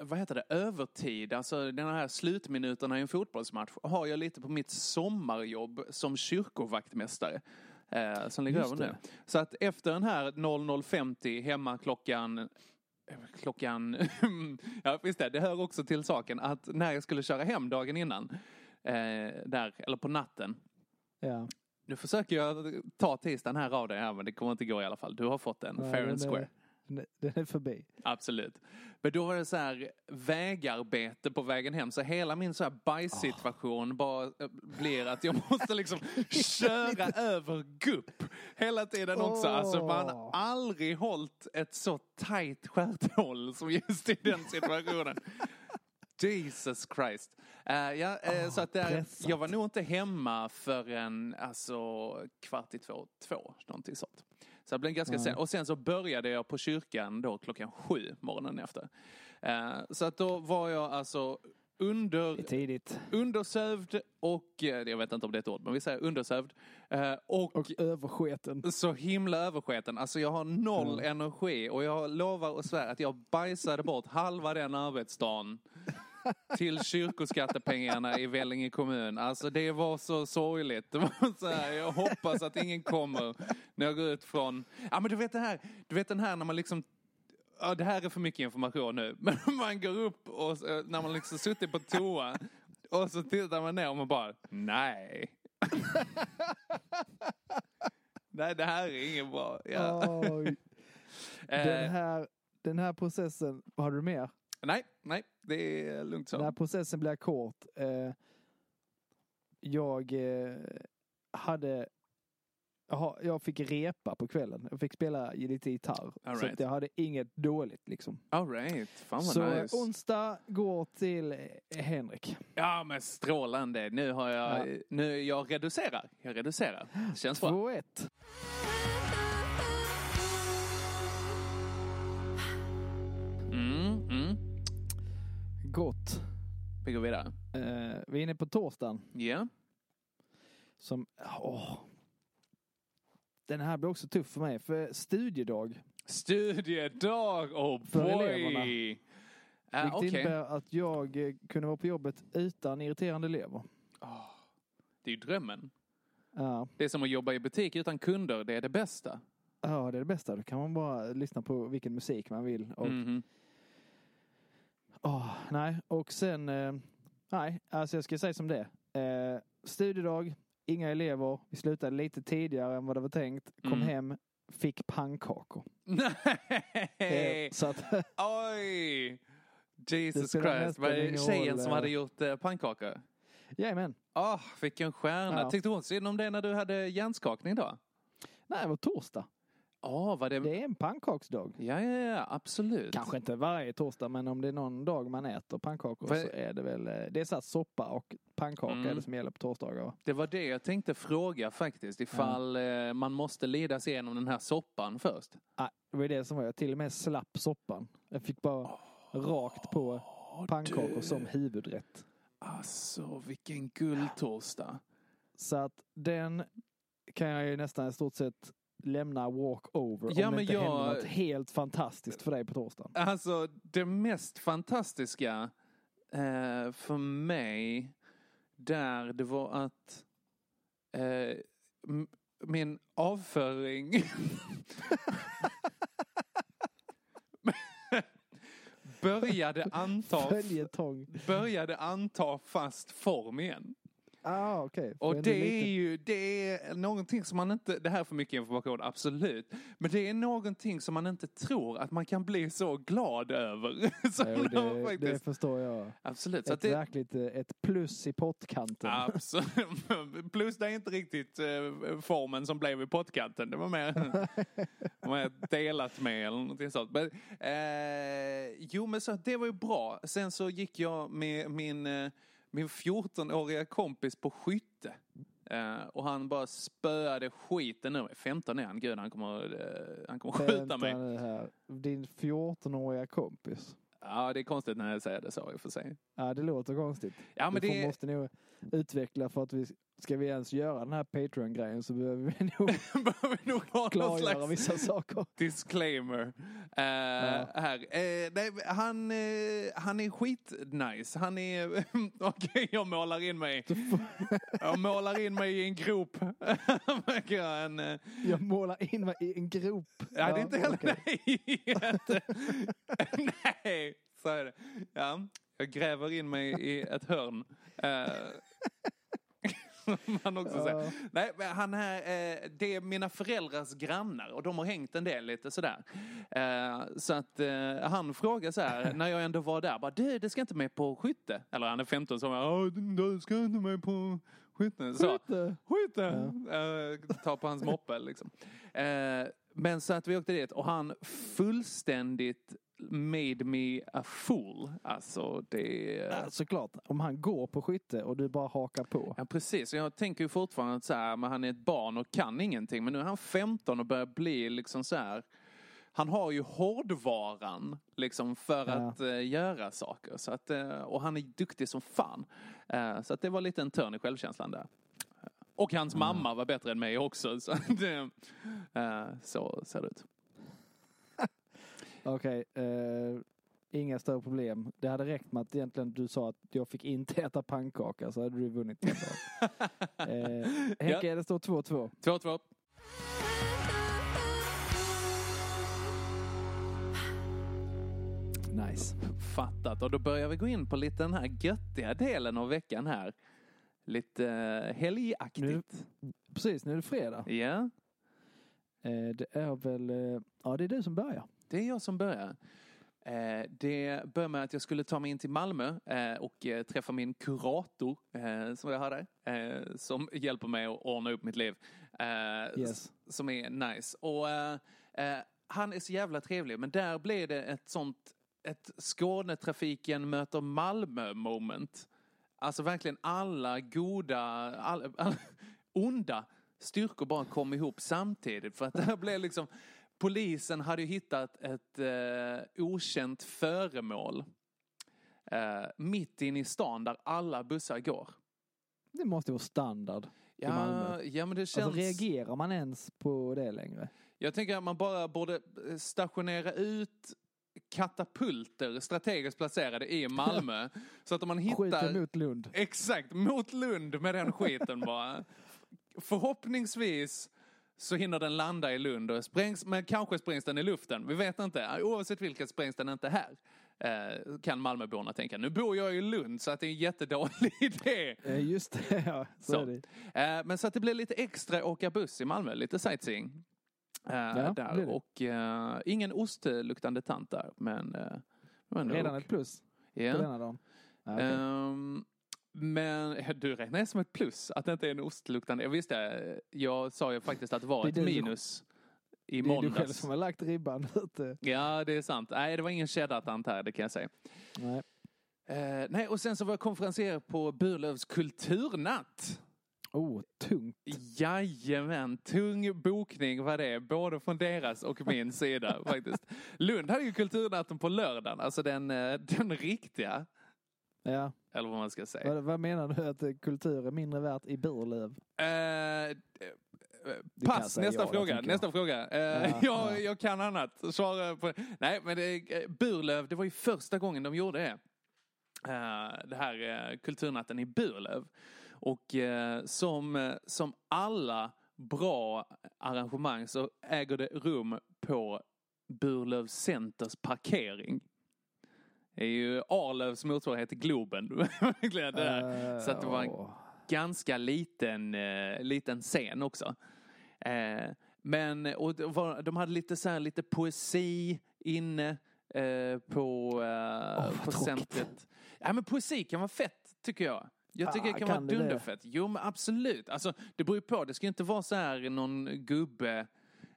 [0.00, 1.32] vad heter det, övertid.
[1.32, 7.40] Alltså den här slutminuterna i en fotbollsmatch har jag lite på mitt sommarjobb som kyrkovaktmästare.
[7.90, 8.92] Eh, som ligger Just över det.
[9.02, 9.08] nu.
[9.26, 12.48] Så att efter den här 00.50 hemma klockan
[13.34, 13.96] Klockan,
[14.84, 17.96] ja visst det, det hör också till saken att när jag skulle köra hem dagen
[17.96, 18.28] innan,
[18.84, 18.94] eh,
[19.46, 20.56] där, eller på natten,
[21.20, 21.48] Ja.
[21.86, 24.84] nu försöker jag ta tisdagen här av dig här men det kommer inte gå i
[24.84, 25.16] alla fall.
[25.16, 26.48] Du har fått den Nej, fair and square.
[26.96, 27.84] Den, är förbi.
[28.04, 28.58] Absolut.
[29.02, 32.72] Men då var det så här vägarbete på vägen hem så hela min så här
[32.84, 35.98] bajssituation bara eh, blir att jag måste liksom
[36.30, 38.22] köra över gupp
[38.56, 39.48] hela tiden också.
[39.48, 45.16] Alltså man har aldrig hållit ett så tajt stjärthål som just i den situationen.
[46.22, 47.30] Jesus Christ.
[47.66, 52.78] Eh, ja, eh, så att där, jag var nog inte hemma förrän alltså kvart i
[52.78, 54.24] två, två, någonting sånt.
[54.70, 55.38] Så det blev ganska sent.
[55.38, 58.88] Och sen så började jag på kyrkan då klockan sju morgonen efter.
[59.40, 61.38] Eh, så att då var jag alltså
[61.78, 63.00] under tidigt.
[63.12, 66.52] undersövd och, eh, jag vet inte om det är ett ord, men vi säger undersövd.
[66.88, 68.72] Eh, och, Och översketen.
[68.72, 69.98] så himla översketen.
[69.98, 74.54] Alltså jag har noll energi och jag lovar och svär att jag bajsade bort halva
[74.54, 75.58] den arbetsdagen
[76.56, 79.18] till kyrkoskattepengarna i Vellinge kommun.
[79.18, 80.90] Alltså det var så sorgligt.
[80.90, 83.34] Det var så här, jag hoppas att ingen kommer
[83.74, 84.64] när jag går ut från...
[84.90, 86.82] Ja men du vet det här, du vet den här när man liksom
[87.60, 89.16] Ja, det här är för mycket information nu.
[89.18, 90.56] Men man går upp och
[90.86, 92.36] när man liksom suttit på toa
[92.90, 95.26] och så tittar man ner och man bara nej.
[98.30, 99.60] nej, det här är inget bra.
[99.64, 100.22] Ja.
[101.48, 102.26] Eh, Den, här,
[102.62, 104.30] den här processen, har du mer?
[104.62, 106.36] Nej, nej, det är lugnt så.
[106.36, 107.64] Den här processen blir kort.
[107.76, 108.10] Eh,
[109.60, 110.56] jag eh,
[111.32, 111.88] hade
[113.22, 114.68] jag fick repa på kvällen.
[114.70, 116.12] Jag fick spela lite gitarr.
[116.24, 116.52] All Så right.
[116.54, 118.18] att jag hade inget dåligt liksom.
[118.30, 119.76] All right, fan vad Så nice.
[119.76, 122.36] onsdag går till eh, Henrik.
[122.54, 123.90] Ja men strålande.
[123.90, 124.76] Nu har jag, Ja.
[124.88, 126.08] nu, jag reducerar.
[126.22, 126.88] Jag reducerar.
[127.12, 127.50] Det känns bra.
[127.50, 128.08] 2-1.
[133.52, 134.36] Mm, mm.
[135.72, 136.20] Gott.
[136.86, 137.26] Vi går vidare.
[137.54, 139.00] Eh, vi är inne på torsdagen.
[139.12, 139.48] Ja.
[140.78, 141.06] Som,
[141.40, 141.78] åh.
[143.46, 144.58] Den här blir också tuff för mig.
[144.58, 145.82] För studiedag.
[146.04, 148.12] Studiedag, oh För boy!
[148.12, 148.60] eleverna.
[148.64, 148.66] Uh,
[149.82, 150.08] vilket Okej.
[150.08, 153.62] innebär att jag eh, kunde vara på jobbet utan irriterande elever.
[155.02, 155.70] Det är ju drömmen.
[156.32, 156.68] Ja.
[156.76, 159.20] Det är som att jobba i butik utan kunder, det är det bästa.
[159.60, 160.36] ja, det är det bästa.
[160.36, 162.72] Då kan man bara lyssna på vilken musik man vill.
[162.76, 163.22] Och, Mhm.
[165.02, 165.76] Åh, nej.
[165.88, 166.72] och sen, eh,
[167.28, 168.68] nej, alltså jag ska säga som det
[169.00, 170.34] eh, Studiedag,
[170.66, 171.38] inga elever.
[171.50, 173.50] Vi slutade lite tidigare än vad det var tänkt.
[173.62, 173.88] Kom Mm.
[173.88, 174.16] hem,
[174.52, 175.64] fick pannkakor.
[175.84, 177.46] Nej!
[177.46, 177.84] Eh, så att,
[178.52, 179.18] Oj!
[179.88, 180.78] Jesus Christ.
[180.78, 181.74] Var det tjejen som eh.
[181.74, 183.00] hade gjort eh, pannkakor?
[183.56, 183.94] jajamän.
[184.14, 185.40] Åh, vilken stjärna.
[185.40, 185.50] Ja.
[185.50, 187.78] Tyckte hon synd om det när du hade hjärnskakning då?
[188.46, 189.24] Nej, det var torsdag.
[189.82, 190.40] Ja, var det...
[190.40, 191.52] Det är en pannkaksdag.
[191.58, 192.94] Ja, ja, ja, absolut.
[192.94, 196.28] Kanske inte varje torsdag, men om det är någon dag man äter pannkakor Vad- så
[196.28, 198.86] är det väl, eh, det är så soppa och pannkaka Mm.
[198.86, 199.92] är det som gäller på torsdagar.
[200.04, 202.00] Det var det jag tänkte fråga faktiskt.
[202.00, 205.36] Ifall eh, man måste lida sig igenom den här soppan först.
[205.58, 207.88] Nej, det var det som var, jag till och med slapp soppan.
[208.08, 208.70] Jag fick bara
[209.12, 210.00] rakt på
[210.48, 211.02] pannkakor du.
[211.02, 212.04] som huvudrätt.
[212.38, 214.78] Alltså, vilken guldtorsdag.
[215.36, 216.42] Så att den
[217.14, 218.52] kan jag ju nästan i stort sett
[218.84, 222.54] lämna walk over Ja, om det inte jag- händer något helt fantastiskt för dig på
[222.54, 222.92] torsdagen.
[222.94, 225.50] Alltså, det mest fantastiska
[226.12, 227.92] eh, för mig
[228.56, 230.04] där, det var att
[230.96, 231.36] eh,
[232.46, 233.92] min avföring
[239.00, 240.30] började anta,
[241.26, 243.74] började anta fast form igen.
[244.22, 244.68] Ah.
[244.74, 248.04] Får Och det lite- är ju det är någonting som man inte, det här är
[248.04, 249.52] för mycket information, absolut.
[249.78, 253.90] Men det är någonting som man inte tror att man kan bli så glad över.
[254.12, 255.92] som Jo, de det, det faktiskt, förstår jag.
[256.02, 256.46] absolut.
[256.46, 258.90] Så Ett det, verkligt eh, ett plus i pottkanten.
[258.90, 259.46] absolut.
[260.32, 263.50] Plus det är inte riktigt eh, formen som blev i pottkanten.
[263.50, 263.92] Det var mer,
[265.08, 266.90] mer delat med eller någonting sånt.
[266.90, 270.00] Men, eh, jo men så det var ju bra.
[270.04, 272.10] Sen så gick jag med min, eh,
[272.50, 274.94] min 14-åriga kompis på skytte.
[275.44, 278.08] Eh, och han bara spöade skiten nu.
[278.14, 280.94] 15 är han, gud han kommer, eh, han kommer skjuta Vänta mig.
[280.94, 281.50] nu här.
[281.66, 283.76] Din 14-åriga kompis.
[284.00, 285.96] Ja det är konstigt när jag säger det så i och för sig.
[286.14, 287.14] Ja, det låter konstigt.
[287.34, 288.28] Ja men det måste nog
[288.72, 289.66] utveckla för att vi
[289.98, 292.66] ska vi ens göra den här Patreon-grejen så behöver vi nog
[293.04, 295.26] behöver vi nog klargöra slags vissa saker.
[295.34, 296.32] disclaimer.
[296.76, 296.82] Eh,
[297.54, 297.78] här.
[297.90, 299.16] Eh, nej, han, eh,
[299.74, 301.18] han är skitnice.
[301.18, 301.84] Han är...
[302.20, 303.64] Okej, jag målar in mig.
[304.60, 306.16] jag målar in mig i en grop.
[307.30, 310.02] En, Jag målar in mig i en grop.
[310.10, 310.78] ja, det är inte heller...
[310.84, 311.20] Nej.
[313.64, 314.52] nej, så är det.
[314.92, 317.44] Ja, jag gräver in mig i ett hörn.
[320.24, 320.92] Han också säger.
[321.12, 325.04] Nej, men han är, eh, det är mina föräldrars grannar och de har hängt en
[325.04, 325.84] del lite sådär.
[326.30, 330.18] Eh, så att eh, han frågar så här, när jag ändå var där, bara du,
[330.18, 331.42] det ska inte med på skytte.
[331.50, 334.18] Eller han är 15 så bara, du ska inte med på
[334.52, 334.94] skytte.
[334.94, 335.56] Så, Skytte.
[335.64, 336.06] Skytte!
[336.50, 338.30] Eh, ta på hans moppe liksom.
[339.54, 340.94] Men så att vi åkte dit och han
[341.36, 342.54] fullständigt
[342.90, 344.70] made me a fool.
[344.82, 345.94] Alltså det...
[346.10, 346.70] Ja, såklart.
[346.86, 349.14] Om han går på skytte och du bara hakar på.
[349.16, 352.10] Ja precis, jag tänker ju fortfarande att så här, men han är ett barn och
[352.10, 352.84] kan ingenting.
[352.84, 355.22] Men nu är han 15 och börjar bli liksom så här.
[355.92, 358.72] Han har ju hårdvaran liksom för Ja.
[358.72, 360.16] att eh, göra saker.
[360.16, 362.24] Så att, eh, och han är duktig som fan.
[362.68, 364.66] Eh, så att det var lite en törn i självkänslan där.
[365.54, 367.40] Och hans mamma var bättre än mig också.
[367.40, 370.04] Så, eh, så ser det ut.
[372.02, 372.64] Okej, eh,
[373.70, 374.72] inga större problem.
[374.76, 378.22] Det hade räckt med att egentligen du sa att jag fick inte äta pannkaka så
[378.22, 378.84] hade du vunnit.
[379.98, 381.90] eh, Henke, det står 2-2.
[382.04, 382.40] 2-2.
[388.68, 388.96] Nice.
[389.36, 389.82] Fattat.
[389.82, 393.12] Och då börjar vi gå in på lite den här göttiga delen av veckan här.
[393.84, 395.86] Lite uh, helgaktigt.
[396.34, 397.24] Precis, nu är det fredag.
[397.30, 397.68] Ja,
[398.82, 401.24] Eh, det är väl, eh, ja det är du som börjar.
[401.50, 402.36] Det är jag som börjar.
[403.04, 406.62] Eh, det börjar med att jag skulle ta mig in till Malmö eh, och eh,
[406.62, 407.96] träffa min kurator
[408.56, 409.76] som jag har där.
[409.76, 411.54] Som hjälper mig att ordna upp mitt liv.
[412.56, 412.92] Yes.
[413.06, 413.96] Som är nice.
[414.00, 414.26] Och
[415.46, 416.58] han är så jävla trevlig.
[416.58, 417.96] Men där blev det ett sånt,
[418.42, 421.88] ett Skånetrafiken möter Malmö moment.
[422.36, 424.20] Alltså verkligen alla goda,
[424.56, 425.14] all, all,
[425.72, 426.24] onda
[426.60, 428.56] styrkor bara kom ihop samtidigt.
[428.56, 429.46] För att det här blev liksom,
[430.00, 434.24] polisen hade ju hittat ett eh, okänt föremål
[435.30, 438.08] eh, mitt inne i stan där alla bussar går.
[438.92, 440.06] Det måste vara standard.
[440.36, 441.02] Ja, Malmö.
[441.02, 441.66] ja men det känns...
[441.66, 443.88] Alltså reagerar man ens på det längre?
[444.18, 447.14] Jag tänker att man bara borde eh, stationera ut
[447.68, 450.68] katapulter strategiskt placerade i Malmö.
[451.04, 452.00] så att om man hittar...
[452.00, 452.48] mot Lund.
[452.52, 455.24] Exakt, mot Lund med den skiten bara.
[455.98, 457.30] Förhoppningsvis
[457.80, 461.06] så hinner den landa i Lund och sprängs, men kanske sprängs den i luften.
[461.06, 461.82] Vi vet inte.
[461.82, 463.36] Oavsett vilket sprängs den inte här.
[463.78, 465.38] Eh, kan Malmöborna tänka.
[465.38, 468.16] Nu bor jag i Lund så att det är en jättedålig idé.
[468.24, 469.26] Eh, Just det, ja.
[469.40, 469.64] Så, Så.
[469.64, 469.82] det.
[470.14, 473.44] Eh, men så att det blir lite extra åka buss i Malmö, lite sightseeing.
[474.06, 474.76] Eh, det där.
[474.76, 474.86] det.
[474.86, 477.50] Och eh, ingen ostluktande tant där.
[477.56, 477.96] Men,
[478.68, 479.62] men Redan ett plus
[479.94, 480.12] ja.
[480.12, 480.58] på denna dagen.
[481.04, 481.26] Ja, okej.
[481.26, 482.04] Ehm,
[482.52, 485.64] men du räknar det som ett plus att det inte är en ostluktande.
[485.64, 488.64] Jag visste, jag sa ju faktiskt att det var Det ett du minus
[489.26, 489.96] i det är du själv måndags.
[490.00, 491.36] som har lagt ribban ute.
[491.40, 492.30] Ja, det är sant.
[492.30, 494.08] Nej, det var ingen cheddartant här, det kan jag säga.
[494.58, 494.82] Nej.
[495.48, 499.40] Eh, nej, och sen så var jag konferenser på Burlövs kulturnatt.
[499.92, 500.76] Oh, tungt.
[501.18, 506.26] Jajamän, tung bokning var det, både från deras och min sida faktiskt.
[506.58, 510.26] Lund hade ju kulturnatten på lördagen, alltså den, eh, den riktiga,
[511.02, 511.32] Ja.
[511.52, 512.34] eller vad man ska säga.
[512.34, 515.14] Vad, vad menar du att kultur är mindre värt i Burlöv?
[515.40, 516.16] Eh,
[517.46, 518.34] pass, nästa ja, då, fråga.
[518.34, 518.46] jag.
[518.46, 519.08] Nästa fråga.
[519.08, 519.98] Eh, Ja, jag, ja.
[519.98, 520.94] jag kan annat.
[520.94, 521.52] Svara på.
[521.80, 524.78] Nej, men det, eh, Burlöv, det var ju första gången de gjorde det.
[525.72, 528.24] Eh, det här eh, kulturnatten i Burlöv.
[528.72, 532.46] Och eh, som, som alla bra
[532.78, 535.42] arrangemang så äger det rum på
[535.88, 538.00] Burlöv Centers parkering.
[539.20, 541.28] Är ju Arlövs motsvarighet till Globen.
[541.82, 543.50] Eh, Så att det var åh.
[543.88, 546.74] ganska liten, eh, liten scen också.
[547.40, 547.90] Eh,
[548.22, 552.16] men och var, de hade lite så här, lite poesi inne
[553.10, 553.50] på,
[554.16, 555.26] vad på centret.
[555.58, 557.50] Ja men poesi kan vara fett tycker jag.
[557.72, 559.00] Jag tycker Ah, det kan, kan vara dunderfett.
[559.02, 560.08] Jo men absolut.
[560.08, 561.04] Alltså det beror ju på.
[561.04, 563.26] Det ska inte vara så här någon gubbe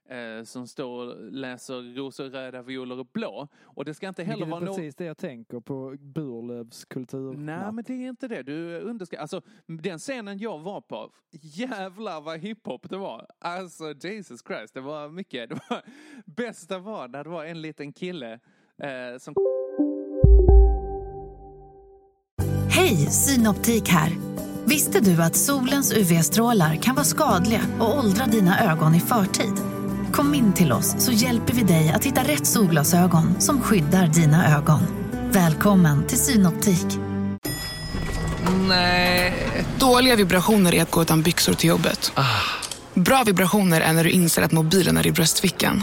[0.08, 3.48] eh, som står och läser rosor, röda, violer och blå.
[3.62, 4.74] Och det ska inte heller vara är någon...
[4.74, 7.62] precis det jag tänker på Burlövs kulturnatt.
[7.62, 8.42] Nej, men det är inte det.
[8.42, 9.22] Du underskattar...
[9.22, 13.26] Alltså, den scenen jag var på, jävlar vad hiphop det var.
[13.38, 14.74] Alltså, Jesus Christ.
[14.74, 15.50] Det var mycket.
[15.54, 15.82] Det var...
[16.26, 18.32] Bästa var när det var en liten kille
[18.78, 19.34] eh, som...
[22.70, 24.10] Hej, Synoptik här.
[24.64, 29.73] Visste du att solens UV-strålar kan vara skadliga och åldra dina ögon i förtid?
[30.14, 34.56] Kom in till oss så hjälper vi dig att hitta rätt solglasögon som skyddar dina
[34.56, 34.80] ögon.
[35.32, 36.86] Välkommen till Synoptik.
[39.78, 42.12] Dåliga vibrationer är att gå utan byxor till jobbet.
[42.94, 45.82] Bra vibrationer är när du inser att mobilen är i bröstfickan.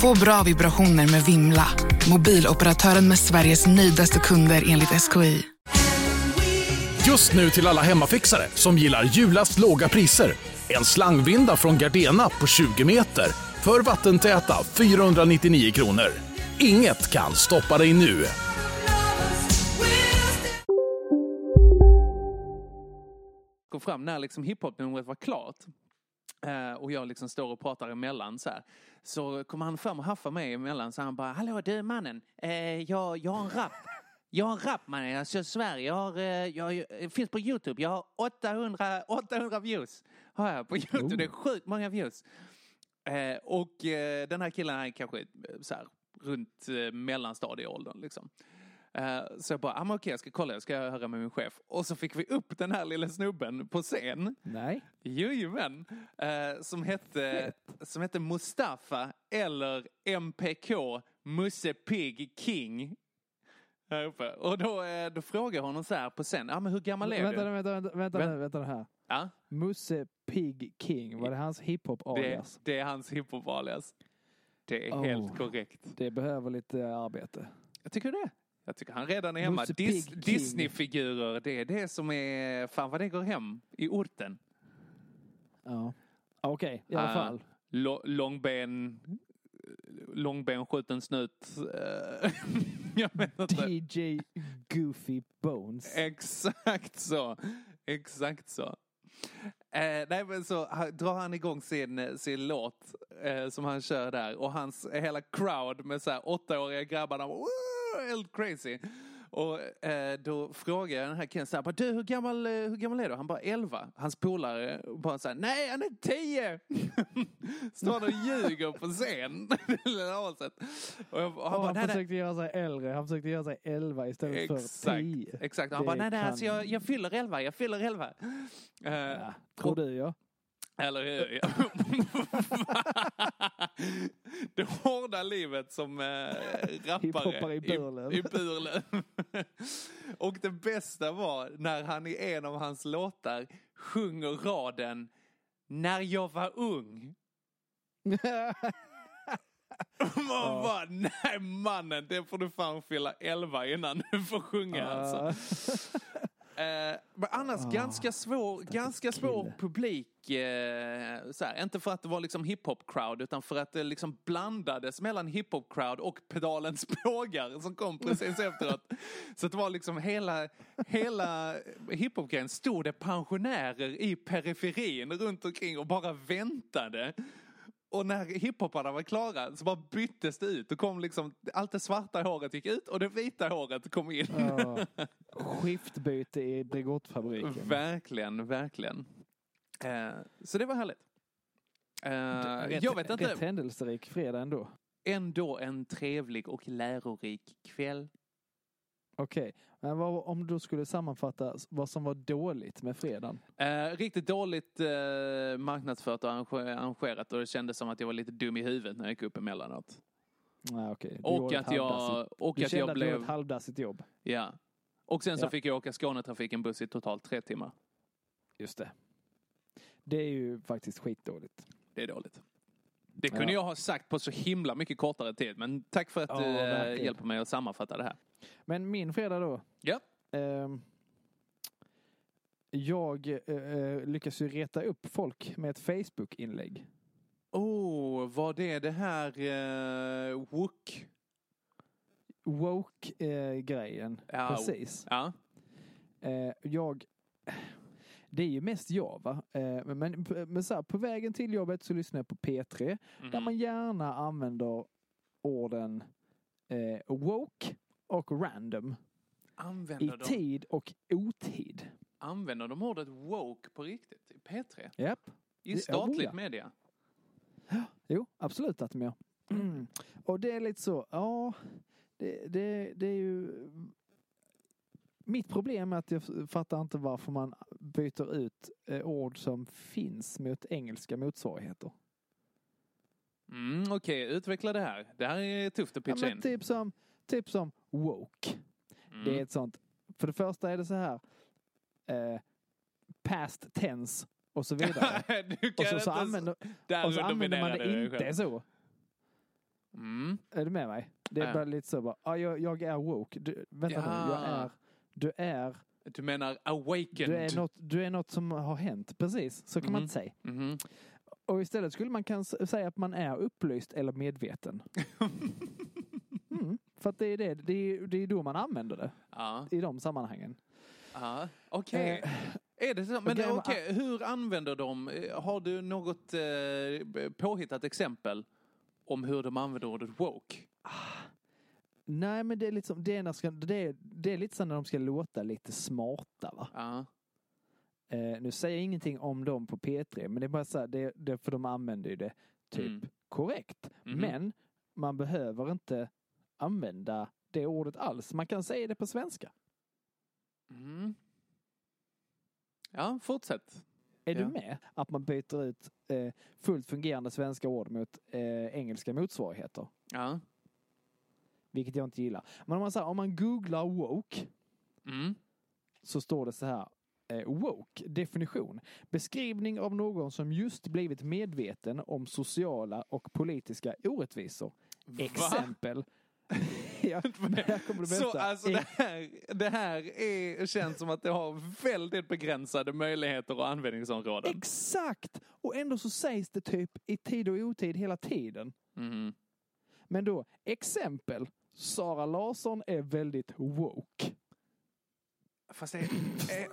[0.00, 1.66] Få bra vibrationer med Vimla.
[2.10, 5.51] Mobiloperatören med Sveriges nöjdaste kunder enligt SKI.
[7.06, 10.32] Just nu till alla hemmafixare som gillar julast låga priser.
[10.68, 13.24] En slangvinda från Gardena på 20 meter
[13.62, 16.08] för vattentäta 499 kronor.
[16.58, 18.24] Inget kan stoppa dig nu.
[23.68, 25.56] Kom fram när liksom hiphop-numret var klart.
[26.46, 28.62] Eh, och jag liksom står och pratar emellan så här.
[29.02, 32.52] Så kommer han fram och haffar mig emellan så han bara Hallå du mannen, eh,
[32.90, 33.72] jag, jag har en rap.
[34.34, 35.86] Jag har en rap mannen, jag Sverige.
[35.86, 37.82] Jag, har, eh, jag, jag finns på Youtube.
[37.82, 40.04] Jag har 800, 800 views.
[40.34, 41.16] Har jag på Youtube.
[41.16, 42.24] Det är sjukt många views.
[43.04, 45.26] Eh, och eh, den här killen är kanske eh,
[45.60, 45.86] så här,
[46.20, 48.30] runt eh, mellanstadieåldern liksom.
[48.94, 51.60] Eh, så jag bara, ah, okej jag ska kolla, jag ska höra med min chef.
[51.68, 54.36] Och så fick vi upp den här lilla snubben på scen.
[54.42, 54.80] Nej.
[55.02, 55.84] Jajamän.
[56.18, 60.70] Eh, som, hette, som hette Mustafa eller MPK,
[61.24, 62.96] Musse Pig King.
[63.92, 64.32] Här uppe.
[64.32, 67.12] Och då, eh, då frågade jag honom så här på scen, ah, men hur gammal
[67.12, 67.50] är Vänta, du?
[67.50, 68.86] vänta, vänta, vänta, Vänt- vänta, vänta här.
[69.08, 73.94] Ja, Musse Pig King, var det hans hiphop det, det är hans hiphop-alias.
[74.64, 75.04] Det är Oh.
[75.04, 75.80] helt korrekt.
[75.96, 77.48] Det behöver lite arbete.
[77.82, 78.30] Jag tycker det.
[78.64, 79.64] Jag tycker han redan är hemma.
[79.64, 80.06] Dis-.
[80.24, 84.38] Disney-figurer, det är det som är, fan vad det går hem i orten.
[85.64, 85.92] Ja.
[86.40, 87.42] Okej, i alla Ah, fall.
[87.70, 89.00] Lo- långben,
[90.14, 91.56] långben, skjuten snut.
[91.74, 92.30] eh,
[92.96, 93.66] jag vet inte.
[93.66, 94.20] DJ
[94.74, 95.96] Goofy Bones.
[95.96, 97.36] Exakt så.
[97.86, 98.76] Exakt så.
[99.74, 104.36] Eh, nej men så drar han igång sin, sin låt eh, som han kör där
[104.36, 107.46] och hans hela crowd med så här åttaåriga grabbar de
[108.08, 108.78] helt crazy.
[109.32, 112.76] Och eh, då frågar jag den här killen så här, du hur gammal, eh, hur
[112.76, 113.14] gammal är du?
[113.14, 113.88] Han bara 11.
[113.96, 116.60] Hans polare bara så här, nej han är 10!
[117.74, 119.48] Står han och ljuger på scen.
[121.10, 122.88] Och jag, och han Och bara, han försökte göra sig äldre.
[122.90, 125.38] Han försökte göra sig 11 istället för Exakt, 10.
[125.40, 125.72] exakt.
[125.72, 128.12] Han Det bara, nej, nej, kan- alltså jag, jag fyller 11, jag fyller 11.
[128.84, 130.14] Eh, Ja, tror du ja.
[130.82, 131.40] Eller hur?
[131.42, 131.48] Ja.
[134.54, 136.04] Det hårda livet som eh,
[136.84, 137.58] rappare i.
[137.58, 138.82] I, i Burlöv.
[140.18, 145.08] Och det bästa var när han i en av hans låtar sjunger raden
[145.66, 147.14] När jag var ung.
[150.16, 155.32] Man bara, nej mannen, det får du fan fylla 11 innan du får sjunga alltså.
[156.62, 159.54] Eh, men annars ganska svår, ganska svår Ah, kille.
[159.58, 160.30] publik.
[160.30, 164.18] Eh, så här, inte för att det var liksom hiphop-crowd utan för att det liksom
[164.24, 168.92] blandades mellan hiphop-crowd och pedalens bågar som kom precis efteråt.
[169.36, 170.48] Så det var liksom hela,
[170.86, 171.54] hela
[171.90, 177.12] hiphop-grejen stod det pensionärer i periferin runt omkring och bara väntade.
[177.92, 180.68] Och när hiphoparna var klara så bara byttes det ut.
[180.68, 184.26] Då kom liksom, allt det svarta håret gick ut och det vita håret kom in.
[184.38, 184.86] Ja.
[185.30, 187.68] Skiftbyte i Bregottfabriken.
[187.68, 189.04] Verkligen, verkligen.
[189.84, 190.10] Eh,
[190.44, 190.98] så det var härligt.
[192.02, 193.32] Eh, Rätt, jag vet inte.
[193.32, 194.68] Rätt händelserik fredag ändå.
[195.04, 198.08] Ändå en trevlig och lärorik kväll.
[199.16, 203.42] Okej, men vad, om du skulle sammanfatta vad som var dåligt med fredagen?
[203.56, 204.86] Eh, riktigt dåligt eh,
[205.58, 208.96] marknadsfört och arrange- arrangerat och det kändes som att jag var lite dum i huvudet
[208.96, 210.00] när jag gick upp emellanåt.
[210.72, 211.16] Nej, okej.
[211.18, 213.22] Du Och att jag, och Du att kände jag att du gjorde blev...
[213.22, 214.02] ett halvdassigt jobb.
[214.22, 214.52] Ja.
[215.06, 215.50] Och sen så Ja.
[215.50, 217.70] fick jag åka Skånetrafiken buss i totalt tre timmar.
[218.58, 218.90] Just det.
[220.04, 221.66] Det är ju faktiskt skitdåligt.
[221.94, 222.42] Det är dåligt.
[223.06, 223.50] Det kunde Ja.
[223.52, 226.44] jag ha sagt på så himla mycket kortare tid men tack för att Ja, du
[226.44, 227.04] eh, verkligen.
[227.04, 228.16] hjälper mig att sammanfatta det här.
[228.64, 229.60] Men min fredag då.
[229.80, 230.00] Ja.
[230.30, 230.82] Ehm,
[232.70, 236.86] jag eh, lyckas ju reta upp folk med ett Facebook-inlägg.
[237.50, 241.06] Oh, var det det här uh, Wook?
[242.44, 244.20] Woke-grejen.
[244.32, 245.06] Ja, Precis.
[245.10, 245.32] Ja.
[246.20, 247.04] Eh, jag...
[248.30, 249.42] Det är ju mest jag va.
[249.52, 252.78] Eh, men men så här, på vägen till jobbet så lyssnar jag på P3.
[252.78, 252.98] Där
[253.32, 253.44] Mhm.
[253.44, 254.84] man gärna använder
[255.42, 256.04] orden
[256.68, 257.74] eh, woke
[258.12, 258.90] och random.
[258.92, 258.96] I
[259.54, 261.88] Använder, de, tid och otid.
[262.18, 264.90] använder de ordet woke på riktigt i P3?
[264.96, 265.30] Japp.
[265.62, 266.32] I Det- statligt oh ja.
[266.32, 266.70] media?
[268.08, 269.14] Jo, absolut att de gör.
[269.50, 269.86] Mm.
[270.24, 271.52] Och det är lite så, ja,
[272.16, 273.50] det, det, det är ju...
[275.24, 280.38] Mitt problem är att jag fattar inte varför man byter ut eh, ord som finns
[280.38, 281.90] mot engelska motsvarigheter.
[283.48, 285.14] Mm, Okej, utveckla det här.
[285.16, 286.42] Det här är tufft att Ja, pitcha men in.
[286.42, 286.92] typ, som,
[287.26, 288.50] typ som woke.
[289.12, 289.24] Mm.
[289.24, 289.80] Det är ett sånt,
[290.18, 291.20] för det första är det så här,
[292.06, 292.40] eh,
[293.22, 295.22] past tense och så vidare.
[295.78, 296.54] och så, så, använder,
[297.06, 298.32] och så använder man det inte själv.
[298.34, 298.62] så.
[299.94, 300.38] Mm.
[300.50, 301.08] Är du med mig?
[301.30, 301.52] Det är Ja.
[301.52, 303.38] bara lite så bara, ah, jag, jag är woke.
[303.40, 304.44] Du, vänta nu, jag Ja.
[304.46, 304.70] är,
[305.14, 307.30] du är Du menar awakened?
[307.30, 309.68] Du är, något, du är något som har hänt, precis.
[309.68, 310.02] Så kan man Mhm.
[310.02, 310.32] inte säga.
[310.42, 310.78] Mhm.
[311.46, 314.82] Och istället skulle man kan säga att man är upplyst eller medveten.
[317.02, 319.66] Mm, för att det är, det, det, är, det är då man använder det Ja,
[319.70, 320.54] i de sammanhangen.
[321.14, 321.48] ja.
[321.68, 322.20] okej.
[322.24, 323.20] Eh, Är det så?
[323.20, 325.08] Men okej, hur använder de?
[325.08, 328.44] eh, Har du något eh, påhittat exempel
[329.04, 330.56] om hur de använder ordet woke?
[332.04, 334.56] Nej men det är, lite som, det, är när ska, det, är, det är lite
[334.56, 336.68] så när de ska låta lite smarta va.
[336.74, 337.06] Ja.
[338.16, 340.86] Eh, nu säger jag ingenting om dem på P3 men det är bara så här,
[340.86, 342.32] det, det, för de använder ju det
[342.70, 343.08] typ Mm.
[343.28, 343.90] korrekt.
[344.04, 344.18] Mhm.
[344.20, 344.52] Men
[344.94, 346.08] man behöver inte
[346.62, 348.32] använda det ordet alls.
[348.34, 349.52] Man kan säga det på svenska.
[350.70, 351.14] Mm.
[352.90, 353.84] Ja, fortsätt.
[354.24, 354.40] Är Ja.
[354.40, 354.76] du med?
[354.94, 359.86] Att man byter ut eh, fullt fungerande svenska ord mot eh, engelska motsvarigheter.
[360.12, 360.40] Ja.
[361.70, 362.46] Vilket jag inte gillar.
[362.66, 364.46] Men om man, säger, om man googlar woke
[365.06, 365.34] Mm.
[366.02, 366.88] så står det så här.
[367.28, 368.80] Eh, woke, definition.
[369.10, 374.72] Beskrivning av någon som just blivit medveten om sociala och politiska orättvisor.
[375.18, 376.04] Exempel.
[377.00, 378.30] ja, men här kommer det bästa.
[378.30, 383.58] Så alltså det här, det här är, känns som att det har väldigt begränsade möjligheter
[383.58, 384.56] och användningsområden.
[384.56, 385.40] Exakt!
[385.46, 388.72] Och ändå så sägs det typ i tid och otid hela tiden.
[388.96, 389.34] Mm.
[390.08, 391.46] Men då, exempel.
[391.74, 394.32] Sara Larsson är väldigt woke.
[395.74, 396.68] Fast är, är,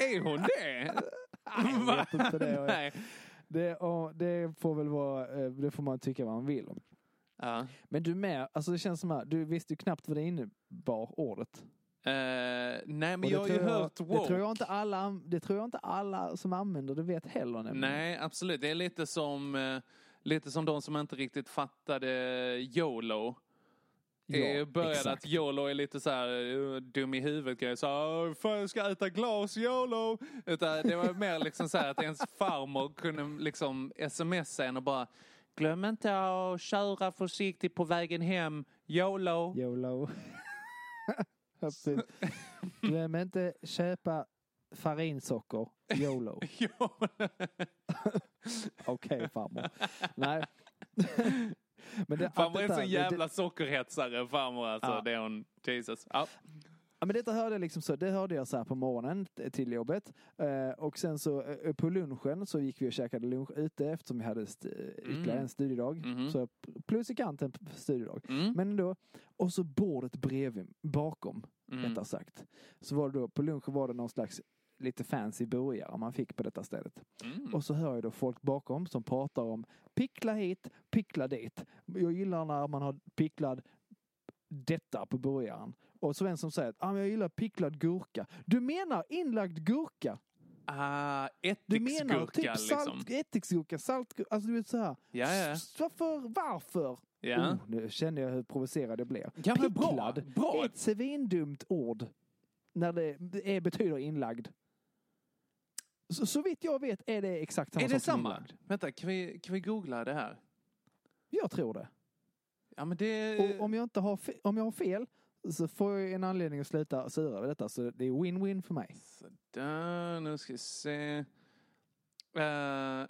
[0.00, 0.94] är hon det?
[1.44, 2.60] Jag vet inte det.
[2.66, 2.92] Nej.
[3.48, 3.78] Det,
[4.14, 6.80] det får väl vara, eh, det får man tycka vad man vill om.
[7.38, 7.66] Ja.
[7.88, 11.20] Men du med, alltså det känns som att du visste ju knappt vad det innebar
[11.20, 11.64] ordet.
[12.02, 14.26] Eh, nej men jag har det ju hört Det woke.
[14.26, 17.80] tror jag inte alla, det tror jag inte alla som använder det vet heller nämligen.
[17.80, 18.60] Nej, absolut.
[18.60, 19.78] Det är lite som, eh,
[20.22, 22.08] lite som de som inte riktigt fattade
[22.60, 23.34] YOLO.
[24.28, 25.24] Ja, I början exakt.
[25.24, 26.28] att YOLO är lite så här
[26.74, 27.76] eh, dum i huvudet grej.
[27.76, 27.86] Så
[28.42, 30.18] "Fan, jag ska äta glas YOLO.
[30.46, 34.82] Utan det var mer liksom så här att ens farmor kunde liksom smsa en och
[34.82, 35.06] bara
[35.56, 38.64] Glöm inte att köra försiktigt på vägen hem.
[38.86, 39.54] YOLO.
[39.56, 40.08] YOLO.
[41.60, 42.00] Precis.
[42.80, 44.26] Glöm inte köpa
[44.74, 45.68] farinsocker.
[45.94, 46.40] YOLO.
[48.84, 49.68] Okej farmor.
[50.14, 50.44] Nej.
[52.08, 54.90] Men det, Farmor är detta- så det- jävla sockerhetsare farmor alltså.
[54.90, 55.00] Ja.
[55.00, 55.44] Det är hon.
[55.66, 56.06] Jesus.
[56.10, 56.26] Ja.
[56.98, 59.72] Ja, men detta hörde jag liksom så, det hörde jag så här på morgonen till
[59.72, 60.12] jobbet.
[60.36, 64.18] Eh, och sen så eh, på lunchen så gick vi och käkade lunch ute eftersom
[64.18, 64.68] vi hade st-
[64.98, 66.06] ytterligare en studiedag.
[66.06, 66.30] Mhm.
[66.30, 66.48] Så
[66.86, 68.20] plus i kanten studiedag.
[68.28, 68.52] Mm.
[68.52, 68.96] Men ändå,
[69.36, 71.84] och så bordet bredvid, bakom, Mm.
[71.84, 72.44] rättare sagt.
[72.80, 74.40] Så var det då, på lunchen var det någon slags
[74.78, 77.00] lite fancy burgare man fick på detta stället.
[77.24, 77.54] Mm.
[77.54, 81.64] Och så hör jag då folk bakom som pratar om pickla hit, pickla dit.
[81.86, 83.62] Jag gillar när man har picklad
[84.48, 85.74] detta på burgaren.
[86.00, 88.26] Och så en som säger att ah, men jag gillar picklad gurka.
[88.44, 90.18] Du menar inlagd gurka?
[90.64, 91.28] Ah,
[91.66, 93.16] Du menar ättiksgurka typ salt, liksom.
[93.16, 94.96] ättiksgurka, saltgurka, alltså du vet så här.
[95.10, 95.56] Ja, ja.
[95.78, 96.28] Varför?
[96.28, 96.98] Varför?
[97.20, 97.50] Ja.
[97.50, 99.30] Oh, nu känner jag hur provocerad jag blir.
[99.44, 100.60] Ja, men bra, Picklad bra.
[100.62, 102.06] är ett svindumt ord.
[102.72, 103.16] När det
[103.56, 104.48] är, betyder inlagd.
[106.08, 108.28] Så, så vitt jag vet är det exakt samma Är det sak som samma?
[108.36, 108.52] inlagd.
[108.64, 110.40] Vänta, kan vi, kan vi googla det här?
[111.30, 111.88] Jag tror det.
[112.76, 113.38] Ja, men det...
[113.38, 115.06] Och om jag, inte har om jag har fel
[115.52, 117.68] så får jag en anledning att sluta sura över detta.
[117.68, 118.96] Så det är win-win för mig.
[118.96, 121.24] Sådär, nu ska vi se.
[122.38, 123.06] Uh,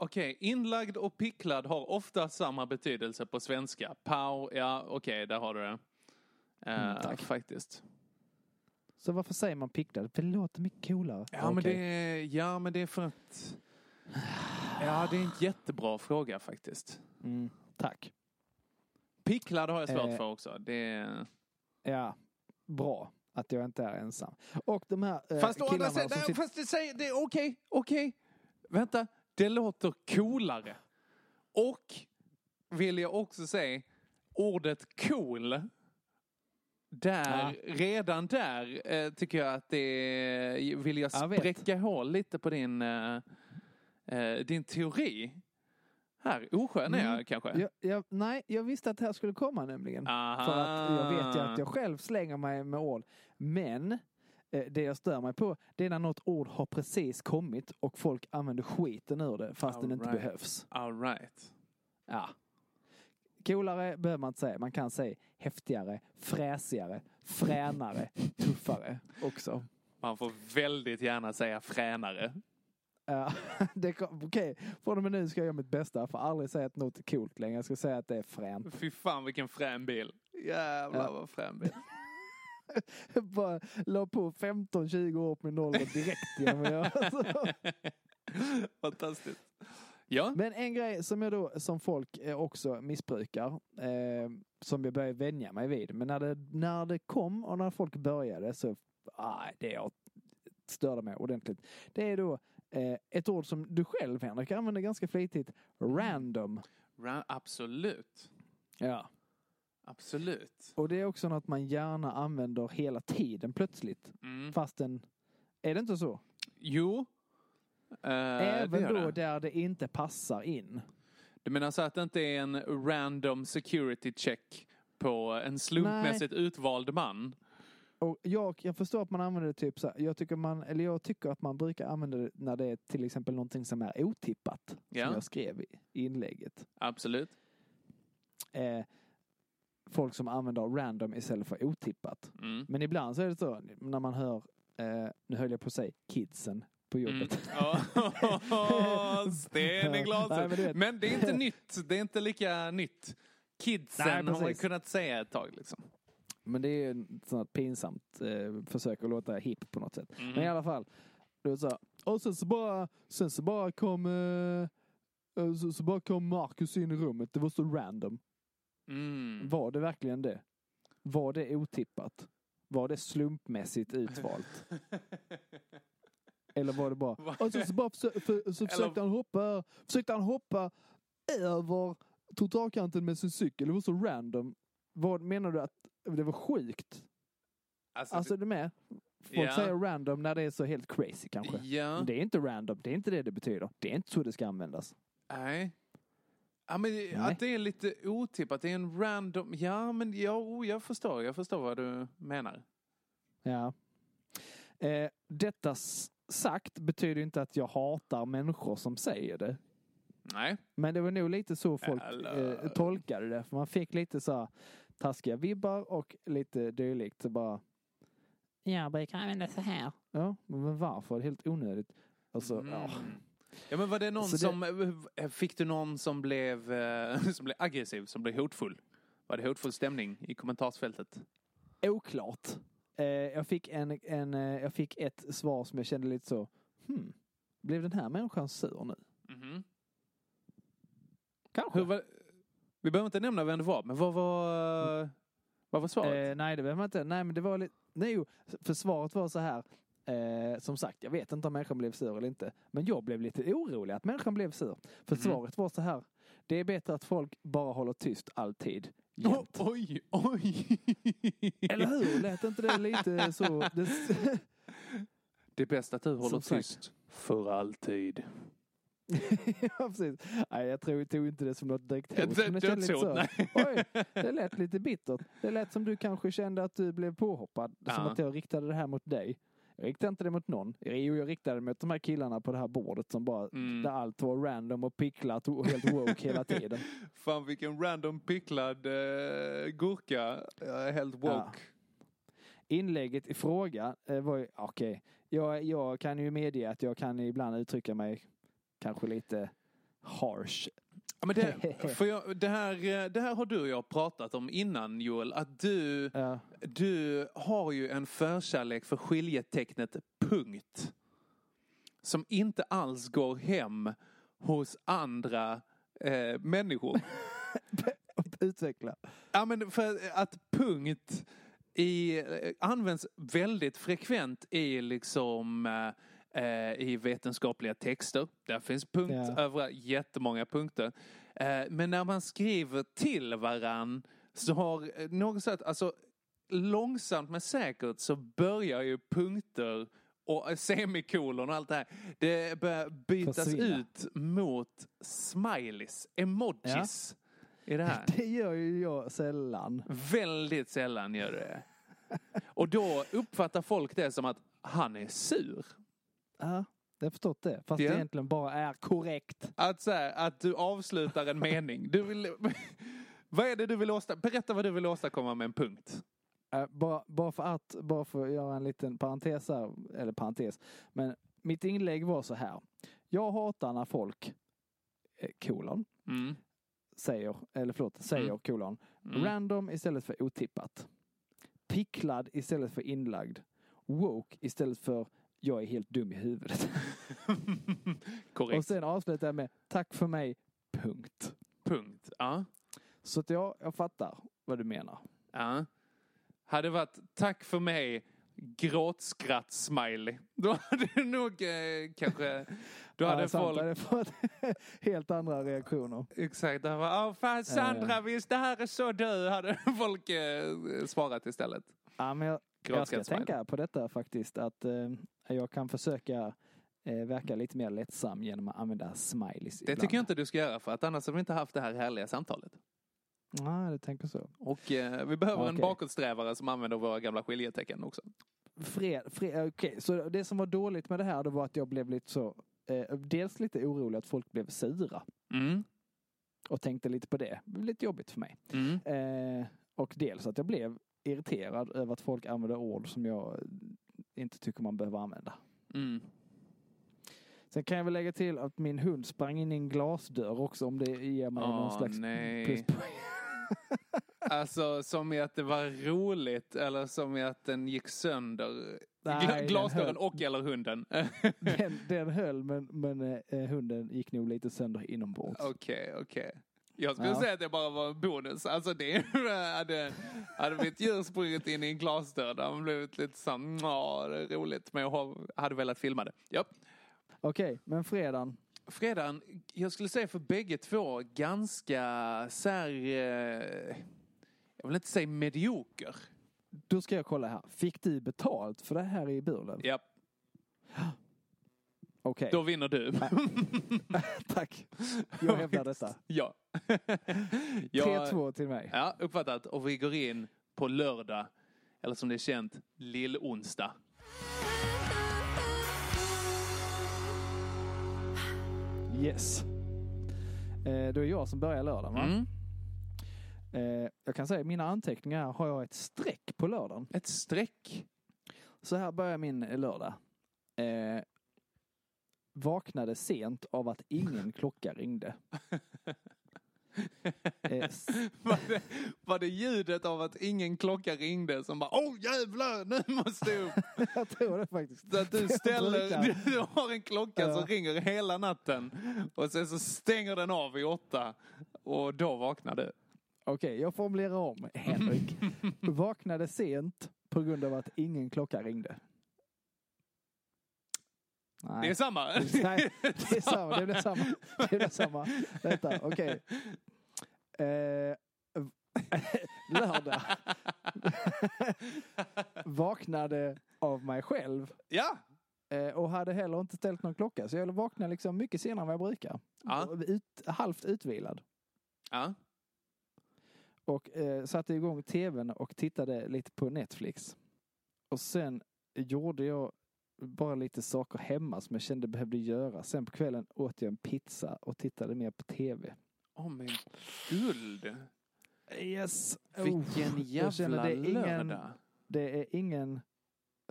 [0.00, 3.94] Okej, inlagd och picklad har ofta samma betydelse på svenska.
[4.04, 5.78] Pau, ja okej, där har du det.
[6.66, 7.22] Eh, Mm, tack.
[7.22, 7.82] Faktiskt.
[8.98, 10.12] Så varför säger man picklad?
[10.12, 11.26] För det låter mycket coolare.
[11.32, 11.74] Ja, men Okej.
[11.74, 13.56] det är, ja, men det är för att...
[14.80, 17.00] Ja, det är en jättebra fråga faktiskt.
[17.24, 18.12] Mm, tack.
[19.24, 20.16] Picklad har jag svårt Eh.
[20.16, 20.56] för också.
[20.58, 21.26] Det är...
[21.88, 22.16] Ja,
[22.66, 24.34] bra att jag inte är ensam.
[24.64, 26.42] Och de här eh, Fast, andra killarna sidan, som nej, sitter...
[26.42, 28.12] fast det säger, det är okej, okej.
[28.68, 30.76] Vänta, det låter coolare.
[31.52, 31.94] Och,
[32.70, 33.82] vill jag också säga,
[34.34, 35.62] ordet cool.
[36.90, 42.50] Där, redan där eh, tycker jag att det vill jag Jag spräcka hål lite på
[42.50, 43.20] din, eh,
[44.06, 45.32] eh, din teori.
[46.20, 47.24] Här, oskön är jag Mm.
[47.24, 47.58] kanske.
[47.58, 50.06] Jag, jag, nej, jag visste att det här skulle komma nämligen.
[50.06, 50.44] Aha.
[50.44, 53.04] För att jag vet ju att jag själv slänger mig med ord.
[53.36, 53.92] Men
[54.50, 57.98] eh, det jag stör mig på det är när något ord har precis kommit och
[57.98, 60.22] folk använder skiten ur det fast den inte Alright.
[60.22, 60.66] behövs.
[60.68, 61.52] All right.
[62.06, 62.28] Ja.
[63.46, 64.58] Coolare behöver man inte säga.
[64.58, 69.64] Man kan säga häftigare, fräsigare, fränare, tuffare också.
[70.00, 72.32] Man får väldigt gärna säga fränare.
[73.98, 76.66] Kom- Okej, från och med nu ska jag göra mitt bästa för att aldrig säga
[76.66, 77.54] att något är coolt längre.
[77.54, 78.74] Jag ska säga att det är fränt.
[78.74, 80.12] Fy fan vilken frän bil.
[80.44, 81.12] Jävlar Ja.
[81.12, 81.70] vad frän bil.
[83.22, 86.18] Bara la på 15-20 år på min ålder direkt.
[86.38, 87.46] genom att göra så.
[88.80, 89.40] Fantastiskt.
[90.08, 90.32] Ja.
[90.36, 93.46] Men en grej som jag då, som folk eh, också missbrukar,
[93.78, 94.30] eh,
[94.60, 95.94] som jag började vänja mig vid.
[95.94, 98.76] Men när det, när det kom och när folk började så,
[99.14, 99.92] ah, det jag
[100.66, 101.66] störde mig ordentligt.
[101.92, 102.38] Det är då eh,
[103.10, 105.50] ett ord som du själv Henrik använder ganska flitigt.
[105.80, 106.60] Random.
[106.96, 108.30] Ra- absolut.
[108.78, 109.10] Ja.
[109.84, 110.72] Absolut.
[110.74, 114.10] Och det är också något man gärna använder hela tiden plötsligt.
[114.22, 114.52] Mm.
[114.52, 115.00] Fastän,
[115.62, 116.20] är det inte så?
[116.58, 117.06] Jo.
[118.02, 119.10] Eh, Även då det.
[119.12, 120.80] där det inte passar in.
[121.42, 124.66] Du menar så att det inte är en random security check
[124.98, 127.34] på en slumpmässigt utvald man?
[127.98, 130.84] Och jag, jag förstår att man använder det typ så här, jag tycker man, eller
[130.84, 134.02] jag tycker att man brukar använda det när det är till exempel någonting som är
[134.04, 134.76] otippat.
[134.88, 135.04] Ja.
[135.06, 136.66] Som jag skrev i inlägget.
[136.80, 137.30] Absolut.
[138.52, 138.84] Eh,
[139.90, 142.30] folk som använder random istället för otippat.
[142.42, 142.66] Mm.
[142.68, 144.36] Men ibland så är det så när man hör,
[144.76, 147.12] eh, nu höll jag på att säga kidsen på Mm.
[147.12, 147.50] jobbet.
[148.50, 150.50] Oh, sten i glaset.
[150.50, 151.88] Nej, men men det är inte nytt.
[151.88, 153.16] Det är inte lika nytt.
[153.58, 155.82] Kidsen Nej, har man kunnat säga ett tag liksom.
[156.48, 160.12] Men det är ett sånt pinsamt eh, försök att låta hipp på något sätt.
[160.18, 160.32] Mm.
[160.32, 160.84] Men i alla fall.
[161.42, 164.68] Det var så och sen så bara, sen så bara kom, eh,
[165.44, 167.32] eh, så, så bara kom Marcus in i rummet.
[167.32, 168.18] Det var så random.
[168.88, 169.48] Mm.
[169.48, 170.40] Var det verkligen det?
[171.02, 172.28] Var det otippat?
[172.68, 174.64] Var det slumpmässigt utvalt?
[176.54, 177.36] Eller var det bara...
[177.40, 180.70] Och så, så, bara försö- för, så försökte han hoppa, försökte han hoppa
[181.40, 181.96] över
[182.36, 183.68] trottoarkanten med sin cykel.
[183.68, 184.54] Det var så random.
[184.92, 185.77] Vad menar du att
[186.16, 187.04] det var sjukt?
[187.92, 188.70] Alltså, Alltså det med.
[189.24, 189.54] Folk Ja.
[189.54, 191.58] säger random när det är så helt crazy kanske.
[191.96, 192.78] Men det är inte random.
[192.82, 193.68] Det är inte det det betyder.
[193.78, 194.94] Det är inte så det ska användas.
[195.32, 195.72] Nej.
[196.66, 198.62] Ja, men det- att det är lite otippat.
[198.62, 199.54] Det är en random...
[199.54, 201.22] Ja, men ja, oh, jag förstår.
[201.22, 202.62] Jag förstår vad du menar.
[203.42, 203.72] Ja.
[204.78, 205.74] Eh, detta
[206.28, 209.56] sagt betyder inte att jag hatar människor som säger det.
[210.34, 210.56] Nej.
[210.74, 212.02] Men det var nog lite så folk
[212.36, 213.42] eh, tolkade det.
[213.42, 214.48] För man fick lite så här
[214.98, 217.22] taskiga vibbar och lite dylikt.
[217.22, 217.60] Så bara,
[218.62, 219.92] jag brukar använda så här.
[220.10, 221.20] Ja, men varför?
[221.20, 221.92] Helt onödigt.
[222.32, 222.72] Alltså, Mm.
[222.72, 222.90] ja.
[223.68, 225.02] Ja, men var det någon Så det- som...
[225.16, 228.80] eh, Fick du någon som blev, eh, som blev aggressiv, som blev hotfull?
[229.26, 231.20] Var det hotfull stämning i kommentarsfältet?
[231.82, 232.48] Oklart.
[232.96, 236.48] Eh, jag, fick en, en, jag fick ett svar som jag kände lite så,
[236.86, 237.12] hmm,
[237.62, 238.94] blev den här människan sur nu?
[239.34, 239.62] Mhm.
[241.52, 241.78] Kanske.
[241.78, 242.02] Hur var,
[242.88, 245.08] vi behöver inte nämna vem det var, men vad var,
[245.70, 246.30] vad var svaret?
[246.32, 247.04] Eh, nej, det behöver man inte.
[247.04, 247.74] Nej, men det var lite...
[247.92, 248.26] Nej, jo,
[248.60, 249.62] för svaret var så här.
[250.06, 252.52] Eh, som sagt, jag vet inte om människan blev sur eller inte.
[252.70, 254.76] Men jag blev lite orolig att människan blev sur.
[255.04, 255.22] För Mhm.
[255.22, 256.04] svaret var så här.
[256.46, 258.92] Det är bättre att folk bara håller tyst alltid.
[259.24, 260.78] oh, oj, oj!
[261.60, 262.22] Eller hur?
[262.22, 263.58] Lät inte det lite så?
[265.54, 266.92] Det, är bäst att du håller tyst.
[267.08, 268.22] För alltid.
[269.60, 270.16] ja, precis.
[270.50, 272.36] Nej, jag tror, tog inte det som något direkt hot.
[272.36, 273.22] men det kändes lite så.
[273.54, 273.84] Oj,
[274.14, 275.20] det lät lite bittert.
[275.42, 277.74] Det lät som du kanske kände att du blev påhoppad.
[277.80, 278.10] Som Ja.
[278.12, 279.38] att jag riktade det här mot dig.
[279.76, 280.74] Jag riktade inte det mot någon.
[280.80, 283.82] Jo, jag riktade det mot de här killarna på det här bordet som bara, Mm.
[283.82, 286.78] där allt var random och picklat och helt woke hela tiden.
[287.14, 288.92] Fan vilken random picklad eh,
[289.72, 290.22] gurka.
[290.60, 291.26] Är helt woke.
[291.28, 291.52] Ja.
[292.68, 297.20] Inlägget i fråga eh, var ju, okej, jag, jag kan ju medge att jag kan
[297.20, 298.22] ibland uttrycka mig
[298.78, 299.50] kanske lite
[300.02, 300.68] harsh.
[301.20, 304.34] Ja, men det, för jag, det, här, eh, det här har du och jag pratat
[304.34, 305.32] om innan Joel.
[305.32, 306.38] Att du, Ja.
[306.60, 310.92] du har ju en förkärlek för skiljetecknet punkt.
[312.02, 313.94] Som inte alls går hem
[314.38, 315.60] hos andra
[316.00, 317.00] eh, människor.
[318.40, 318.96] Utveckla.
[319.32, 321.24] Ja men för att punkt
[321.74, 322.24] i, eh,
[322.60, 325.92] används väldigt frekvent i liksom eh, eh,
[326.78, 328.28] i vetenskapliga texter.
[328.46, 329.42] Där finns punkt Ja.
[329.42, 330.92] över jättemånga punkter.
[331.34, 334.02] Eh, men när man skriver till varann
[334.34, 335.92] så har eh, något sätt, alltså
[336.48, 339.86] långsamt men säkert så börjar ju punkter
[340.24, 341.86] och semikolon och allt det här.
[342.18, 343.78] Det börjar bytas Försvinna.
[343.78, 347.16] ut mot smileys, emojis.
[347.64, 348.04] I det här.
[348.16, 349.82] Det gör ju jag sällan.
[350.12, 351.62] Väldigt sällan gör det.
[352.46, 355.66] Och då uppfattar folk det som att han är sur.
[356.38, 356.64] Ja,
[356.98, 357.62] jag har förstått det.
[357.66, 357.90] Fast Ja.
[357.90, 359.52] det egentligen bara är korrekt.
[359.54, 361.90] Att, så här, att du avslutar en mening.
[361.90, 362.34] Du vill,
[363.28, 364.30] vad är det du vill åstadkomma?
[364.30, 366.04] Berätta vad du vill åstadkomma med en punkt.
[366.54, 370.58] Äh, bara, bara för att, bara för att göra en liten parentes här, eller parentes.
[370.92, 372.60] Men mitt inlägg var så här.
[373.08, 374.34] Jag hatar när folk,
[375.16, 375.84] eh, kolon,
[381.66, 383.38] Picklad istället för inlagd.
[383.86, 385.06] Woke istället för
[385.40, 386.68] jag är helt dum i huvudet.
[388.32, 388.58] Korrekt.
[388.58, 390.36] Och sen avslutar jag med tack för mig,
[390.72, 391.32] punkt.
[391.64, 392.10] Punkt.
[392.18, 392.44] Ja.
[393.02, 394.98] Så att jag, jag fattar vad du menar.
[395.32, 395.64] ja.
[396.44, 398.04] Hade varit tack för mig
[398.36, 400.18] gråtskratt-smiley.
[400.34, 402.46] Då hade du nog eh, kanske...
[402.96, 403.58] Då hade ja, folk...
[403.58, 404.12] hade fått
[404.80, 406.06] helt andra reaktioner.
[406.16, 406.62] Exakt.
[406.62, 411.26] Det var, Åh, fan Sandra, visst det här är så du, hade folk eh, svarat
[411.26, 411.64] istället.
[411.96, 414.38] Ja, men jag, jag ska tänka på detta faktiskt.
[414.38, 414.90] Att eh,
[415.28, 416.34] jag kan försöka
[416.84, 419.80] eh, verka lite mer lättsam genom att använda smileys Det ibland.
[419.80, 421.74] tycker jag inte du ska göra för att annars hade vi inte haft det här
[421.74, 422.52] härliga samtalet.
[423.40, 424.30] Nej, det tänker så.
[424.38, 425.60] Och eh, vi behöver en Okej.
[425.60, 428.02] bakåtsträvare som använder våra gamla skiljetecken också.
[428.60, 431.68] Fred, fred, okej, så det som var dåligt med det här då var att jag
[431.68, 432.34] blev lite så,
[432.66, 435.02] eh, dels lite orolig att folk blev sura.
[435.34, 435.64] Mm.
[436.48, 437.40] Och tänkte lite på det.
[437.44, 438.36] Det lite jobbigt för mig.
[438.52, 438.80] Mm.
[439.40, 440.78] Eh, och dels att jag blev
[441.08, 443.40] irriterad över att folk använder ord som jag
[444.14, 445.34] inte tycker man behöver använda.
[445.74, 446.00] Mm.
[447.50, 450.66] Sen kan jag väl lägga till att min hund sprang in i en glasdörr också
[450.66, 452.46] om det ger mig någon Åh, slags nej.
[452.46, 452.92] pluspoäng.
[454.30, 458.78] Alltså som i att det var roligt eller som i att den gick sönder.
[459.04, 460.84] Nej, Glasdörren och eller hunden.
[461.40, 465.40] Den, den höll men, men eh, hunden gick nog lite sönder inombords.
[465.40, 466.32] Okej, okej.
[466.80, 467.20] Jag skulle Ja.
[467.20, 468.46] säga att det bara var en bonus.
[468.46, 469.06] Alltså det
[469.56, 469.92] hade,
[470.38, 474.06] hade mitt djur sprungit in i en glasdörr där man blivit lite så här, ja
[474.08, 476.12] det är roligt men jag hade velat filma det.
[476.28, 476.44] Ja.
[477.20, 478.36] Okej, men fredagen.
[478.66, 479.22] Fredagen,
[479.54, 483.76] jag skulle säga för bägge två ganska så här, eh,
[484.56, 485.96] jag vill inte säga medioker.
[486.50, 487.42] Då ska jag kolla här.
[487.50, 489.60] Fick du betalt för det här i Burlöv?
[489.62, 489.78] Ja,
[492.02, 492.92] Okej, då vinner du.
[494.34, 494.66] tack.
[495.20, 495.94] Jag hävdar detta.
[496.06, 496.34] ja.
[497.70, 498.70] Jag- 3-2 till mig.
[498.72, 499.46] Ja, uppfattat.
[499.46, 501.26] Och vi går in på lördag,
[501.82, 503.72] eller som det är känt, lill-onsdag.
[509.00, 509.42] Yes.
[510.66, 512.02] Eh, då är jag som börjar lördagen va?
[512.02, 512.26] Mm.
[513.52, 516.86] Eh, jag kan säga i mina anteckningar här har jag ett streck på lördagen.
[516.90, 517.86] Ett streck.
[518.62, 519.92] Så här börjar min lördag.
[520.56, 521.02] Eh,
[522.38, 525.14] vaknade sent av att ingen klocka ringde.
[527.42, 527.70] Eh,
[528.22, 528.62] Var det,
[529.00, 533.44] var det ljudet av att ingen klocka ringde som bara Åh jävlar, nu måste jag
[533.44, 533.64] upp.
[533.94, 534.90] jag tror det faktiskt.
[534.92, 537.34] Så att du ställer, du, du har en klocka Ja.
[537.34, 538.70] som ringer hela natten
[539.14, 541.14] och sen så stänger den av vid åtta
[541.62, 542.72] och då vaknar du.
[543.24, 544.48] Okej, jag formulerar om.
[544.54, 545.16] Henrik.
[545.60, 548.76] Vaknade sent på grund av att ingen klocka ringde.
[551.42, 551.60] Nej.
[551.62, 552.04] Det är samma.
[552.42, 553.56] Nej, det är samma.
[553.60, 554.04] Det blir samma.
[554.50, 555.06] Det blir samma.
[555.42, 556.22] Vänta, okej.
[557.38, 557.96] Eh,
[559.52, 560.00] lördag.
[562.44, 564.52] Vaknade av mig själv.
[564.68, 564.98] Ja.
[565.50, 567.28] Eh, och hade heller inte ställt någon klocka.
[567.28, 569.20] Så jag vaknade liksom mycket senare än vad jag brukar.
[569.44, 569.68] Ja.
[569.86, 571.20] Ut, halvt utvilad.
[571.90, 572.14] ja.
[573.64, 577.16] Och eh, satte igång tvn och tittade lite på Netflix.
[577.88, 578.42] Och sen
[578.74, 579.52] gjorde jag
[580.00, 582.62] bara lite saker hemma som jag kände behövde göra.
[582.62, 585.74] Sen på kvällen åt jag en pizza och tittade mer på tv.
[586.14, 586.48] Åh men
[587.10, 587.76] guld.
[588.60, 589.18] Yes!
[589.36, 591.50] Vilken känner jävla det är ingen- lördag.
[591.86, 592.80] Det är ingen,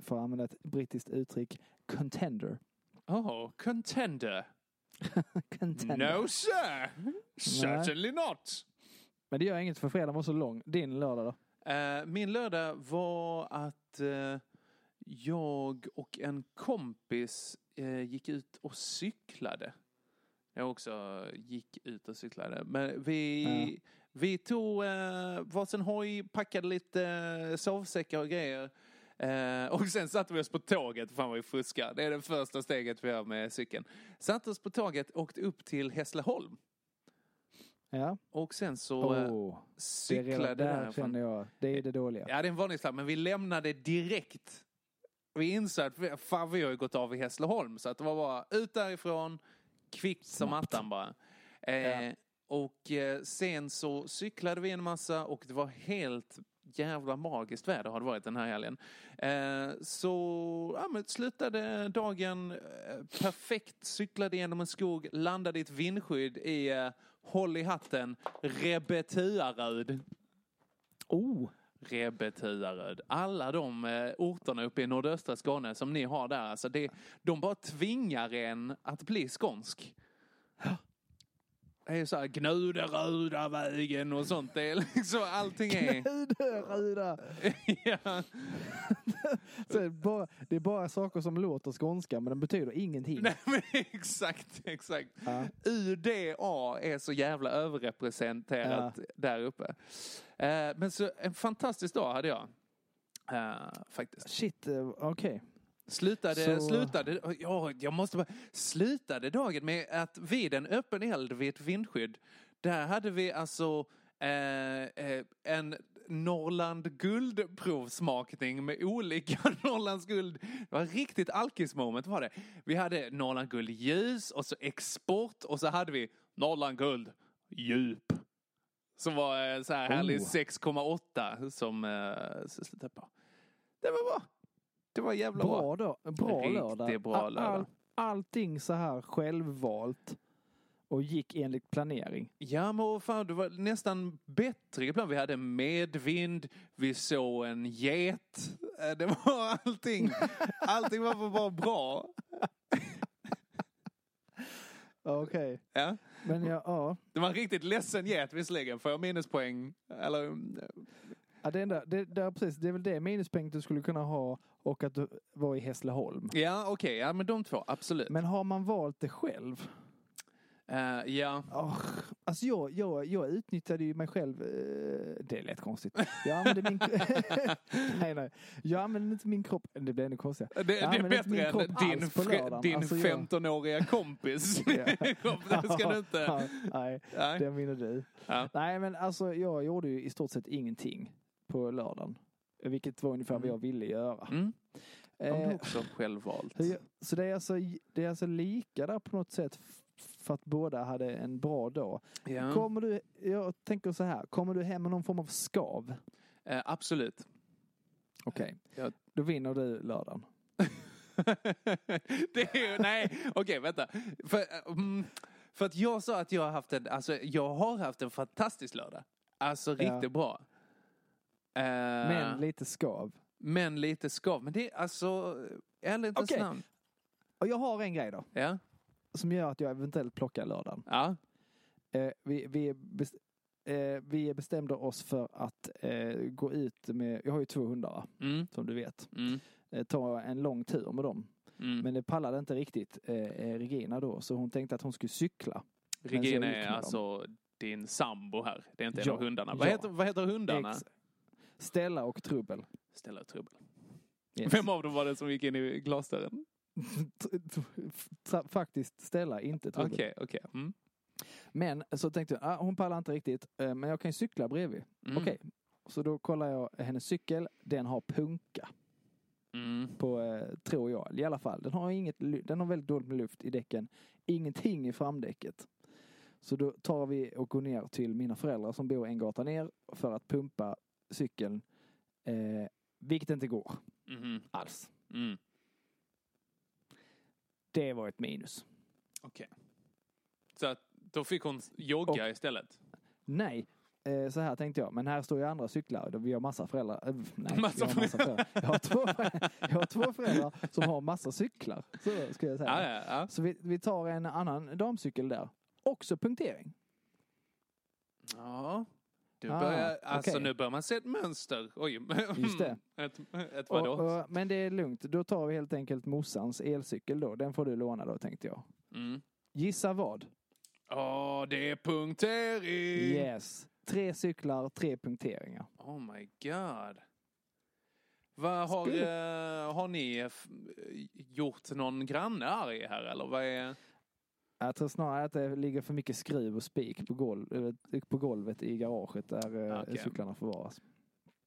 [0.02, 2.60] för att använda ett brittiskt uttryck, contender.
[3.08, 4.48] Oh, contender.
[5.60, 5.98] contender.
[6.22, 6.91] No sir.
[7.38, 8.66] Certainly not.
[9.30, 10.62] Men det gör inget för fredagen var så lång.
[10.66, 11.72] Din lördag då?
[11.72, 14.39] Eh, min lördag var att eh,
[15.10, 19.74] jag och en kompis eh, gick ut och cyklade.
[20.53, 22.64] Jag också gick ut och cyklade.
[22.66, 23.80] Men vi,
[24.12, 28.70] vi tog eh, varsin hoj, packade lite eh, sovsäckar och grejer.
[29.18, 31.93] Eh, och sen satte vi oss på tåget, fan vad vi fuskar.
[31.93, 33.86] Det är det första steget vi gör med cykeln.
[34.20, 36.58] Satte oss på tåget, åkte upp till Hässleholm.
[37.89, 38.18] Ja.
[38.30, 41.91] Och sen så eh, Oh, det är cyklade redan, där känner jag, det är det
[41.91, 42.26] dåliga.
[42.30, 44.64] Ja, det är en varningsflagg, men vi lämnade direkt.
[45.38, 48.04] Vi insåg att vi, fan, vi har ju gått av i Hässleholm, så att det
[48.04, 49.40] var bara ut därifrån,
[49.90, 51.14] kvickt som attan bara.
[51.62, 52.14] Eh,
[52.50, 57.90] Och eh, sen så cyklade vi en massa och det var helt jävla magiskt väder
[57.90, 58.78] har det varit den här helgen.
[59.18, 65.70] Eh, så ja, men slutade dagen eh, perfekt, cyklade genom en skog, landade i ett
[65.70, 66.90] vindskydd i eh,
[67.22, 70.00] håll i hatten, Rebetuaröd.
[71.08, 71.50] Oh,
[71.80, 73.02] Rebetuaröd.
[73.08, 77.40] Alla de eh, orterna uppe i nordöstra Skåne som ni har där, alltså det, de
[77.40, 79.94] bara tvingar en att bli skånsk.
[81.88, 84.54] Det är så här Gnuderöda vägen och sånt.
[84.54, 86.04] Det är liksom allting är...
[86.68, 87.18] Röda.
[87.84, 87.98] ja.
[89.70, 93.20] Så det, är bara, det är bara saker som låter skånska men de betyder ingenting.
[93.22, 93.62] Nej men
[93.92, 95.10] exakt, exakt.
[95.26, 95.44] Ja.
[95.66, 99.76] UDA är så jävla överrepresenterat där uppe.
[100.38, 102.48] Eh, men så en fantastisk dag hade jag.
[103.32, 104.30] Eh, faktiskt.
[104.30, 105.42] Shit, eh, okej.
[105.88, 111.32] Slutade, Så- slutade, ja, jag måste bara, slutade dagen med att vid en öppen eld
[111.34, 112.18] vid ett vindskydd,
[112.62, 113.86] där hade vi alltså
[114.20, 115.76] eh, eh, en
[116.10, 120.38] Norrland guldprovsmakning med olika Norrlands guld.
[120.42, 122.30] Det var riktigt alkis-moment var det.
[122.66, 127.12] Vi hade Norrland guld ljus och så export och så hade vi Norrland guld
[127.50, 128.14] djup.
[128.98, 130.26] Som var eh, så här härlig Oh.
[130.26, 133.10] 6,8 som eh, slutade på.
[133.82, 134.22] Det var bra.
[134.98, 135.98] Det var jävla Bra bra.
[136.04, 136.12] då.
[136.12, 137.02] Bra Riktigt lördag.
[137.02, 137.54] bra lördag.
[137.56, 140.18] All, allting så här självvalt
[140.88, 142.30] och gick enligt planering.
[142.38, 145.10] Ja men vad fan, det var nästan bättre ibland.
[145.10, 148.50] Vi hade medvind, vi såg en get.
[148.80, 150.10] Eh, Det var allting.
[150.62, 152.10] Allting var bara bra.
[155.04, 155.62] Okej.
[155.74, 155.98] Ja.
[156.26, 156.98] Men ja, ja.
[157.14, 158.80] Det var en riktigt ledsen get visserligen.
[158.80, 159.74] Får jag minuspoäng?
[160.02, 160.38] Eller?
[161.42, 164.00] Ja det, enda, det, det, är precis, det är väl det minuspoäng du skulle kunna
[164.04, 166.30] ha och att du var i Hässleholm.
[166.34, 168.10] Ja okej, ja men de två, absolut.
[168.10, 169.70] Men har man valt det själv?
[170.72, 171.44] Eh, ja.
[171.54, 171.78] Oh,
[172.24, 174.42] alltså jag, jag, jag utnyttjade ju mig själv.
[174.42, 175.94] eh, det lät konstigt.
[176.26, 176.80] Jag använde min...
[178.00, 178.30] nej, nej.
[178.64, 179.64] Jag använde inte min kropp.
[179.74, 180.52] Det blev ännu konstigare.
[180.56, 181.58] Det, det Jag är bättre än
[181.90, 182.62] din, lördagen.
[182.62, 184.62] din Alltså jag- 15-åriga kompis.
[184.68, 184.86] Ja.
[185.62, 186.50] Det ska du inte...
[186.74, 187.40] Nej, Nej.
[187.40, 188.04] det vinner du.
[188.26, 188.50] Ja.
[188.54, 191.12] Nej, men alltså jag gjorde ju i stort sett ingenting
[191.48, 192.18] på lördagen.
[192.64, 194.28] Vilket var ungefär vad jag ville göra.
[194.32, 194.54] Mm.
[195.18, 196.54] Eh, också självvalt.
[197.02, 197.54] så det är, alltså,
[197.93, 199.60] det är alltså lika där på något sätt
[200.20, 202.02] för att båda hade en bra dag.
[202.26, 202.54] Ja.
[202.54, 205.93] Kommer du, jag tänker så här, kommer du hem med någon form av skav?
[206.45, 207.28] Eh, absolut.
[208.26, 208.91] Okej, Ja.
[209.14, 210.26] då vinner du lördagen.
[212.34, 213.88] det är nej, okej vänta.
[214.26, 215.04] För, mm,
[215.54, 218.76] för att jag sa att jag har haft en, alltså jag har haft en fantastisk
[218.76, 219.04] lördag.
[219.38, 220.41] Alltså riktigt bra.
[221.58, 223.12] Eh, Men lite skav.
[223.38, 224.43] men lite skav.
[224.43, 225.38] Men det är alltså,
[225.82, 226.39] ärligt Okej.
[226.39, 226.64] namn.
[227.38, 228.24] Och jag har en grej då.
[228.34, 228.58] Ja,
[229.14, 230.84] Som gör att jag eventuellt plockar lördagen.
[230.86, 231.16] ja,
[231.91, 233.14] Eh, vi, vi, bes,
[233.66, 238.03] eh, vi bestämde oss för att eh, gå ut med, jag har ju två hundar
[238.20, 239.10] mm, som du vet.
[239.18, 239.39] mm,
[239.70, 241.28] Eh, ta en lång tur med dem.
[241.60, 241.80] mm.
[241.82, 243.14] Men det pallade inte riktigt eh,
[243.58, 245.64] Regina då så hon tänkte att hon skulle cykla.
[246.01, 246.74] Regina är med dem.
[246.76, 247.26] alltså
[247.58, 248.66] din sambo här.
[248.76, 249.51] Det är inte en Ja, av hundarna.
[249.51, 249.58] ja.
[249.58, 250.72] Vad, heter, vad heter hundarna?
[250.72, 250.84] Ex-
[251.58, 252.66] Stella och Trubbel.
[252.93, 253.53] Ställa trubbel.
[254.39, 254.53] Yes.
[254.53, 256.45] Vem av dem var det som gick in i glasdörren?
[258.49, 260.14] Faktiskt Stella, inte Okej, Trubbel.
[260.18, 260.39] okej.
[260.53, 260.74] Mm.
[261.51, 264.47] Men så tänkte jag, ah, hon pallar inte riktigt, eh, men jag kan ju cykla
[264.47, 264.84] bredvid.
[265.05, 265.18] Mm.
[265.18, 265.38] Okej,
[265.86, 268.70] så då kollar jag hennes cykel, den har punka.
[269.53, 269.88] Mm.
[269.97, 271.20] på, eh, tror jag.
[271.20, 273.88] I alla fall, den har, inget, den har väldigt dåligt med luft i däcken.
[274.26, 275.68] Ingenting i framdäcket.
[276.41, 279.72] Så då tar vi och går ner till mina föräldrar som bor en gata ner
[279.93, 280.76] för att pumpa
[281.10, 281.62] cykeln.
[282.24, 282.68] Eh,
[282.99, 283.72] vilket inte går
[284.05, 284.41] Mhm.
[284.51, 284.89] alls.
[285.14, 285.38] Mm.
[287.72, 288.66] Det var ett minus.
[289.22, 289.49] Okej.
[290.60, 292.80] Så att då fick hon jogga istället?
[293.26, 293.68] Nej,
[294.03, 294.93] eh, så här tänkte jag.
[294.93, 296.10] Men här står ju andra cyklar.
[296.20, 297.08] Vi har massa föräldrar.
[297.10, 298.47] Eh, nej, Massa vi har massa föräldrar.
[298.53, 298.99] Jag har, två,
[299.60, 301.84] jag har två föräldrar som har massa cyklar.
[302.03, 302.70] Så ska jag säga.
[302.70, 303.28] Ja, ja, ja.
[303.28, 305.49] Så vi, vi tar en annan damcykel där.
[305.84, 306.74] Också punktering.
[308.36, 308.86] ja.
[309.40, 310.44] Du Ah, börjar, alltså okej.
[310.44, 311.72] nu börjar man se ett mönster.
[311.76, 312.00] Oj.
[312.38, 312.78] Just det.
[313.02, 313.20] Ett,
[313.54, 313.92] ett vadå?
[313.92, 315.02] Och, och, men det är lugnt.
[315.02, 317.36] Då tar vi helt enkelt morsans elcykel då.
[317.36, 318.64] Den får du låna då tänkte jag.
[318.96, 319.22] Mm.
[319.54, 320.26] Gissa vad?
[320.92, 323.16] Åh, det är punktering!
[323.18, 323.68] Yes.
[323.88, 325.66] Tre cyklar, tre punkteringar.
[325.78, 326.98] Oh my god.
[328.36, 330.30] Vad har, eh, har ni
[331.14, 333.76] gjort någon granne arg här eller vad är?
[334.60, 338.18] Jag tror snarare att det ligger för mycket skruv och spik på, golv, eh, på
[338.18, 339.97] golvet i garaget där eh, Okej.
[339.97, 340.82] cyklarna förvaras.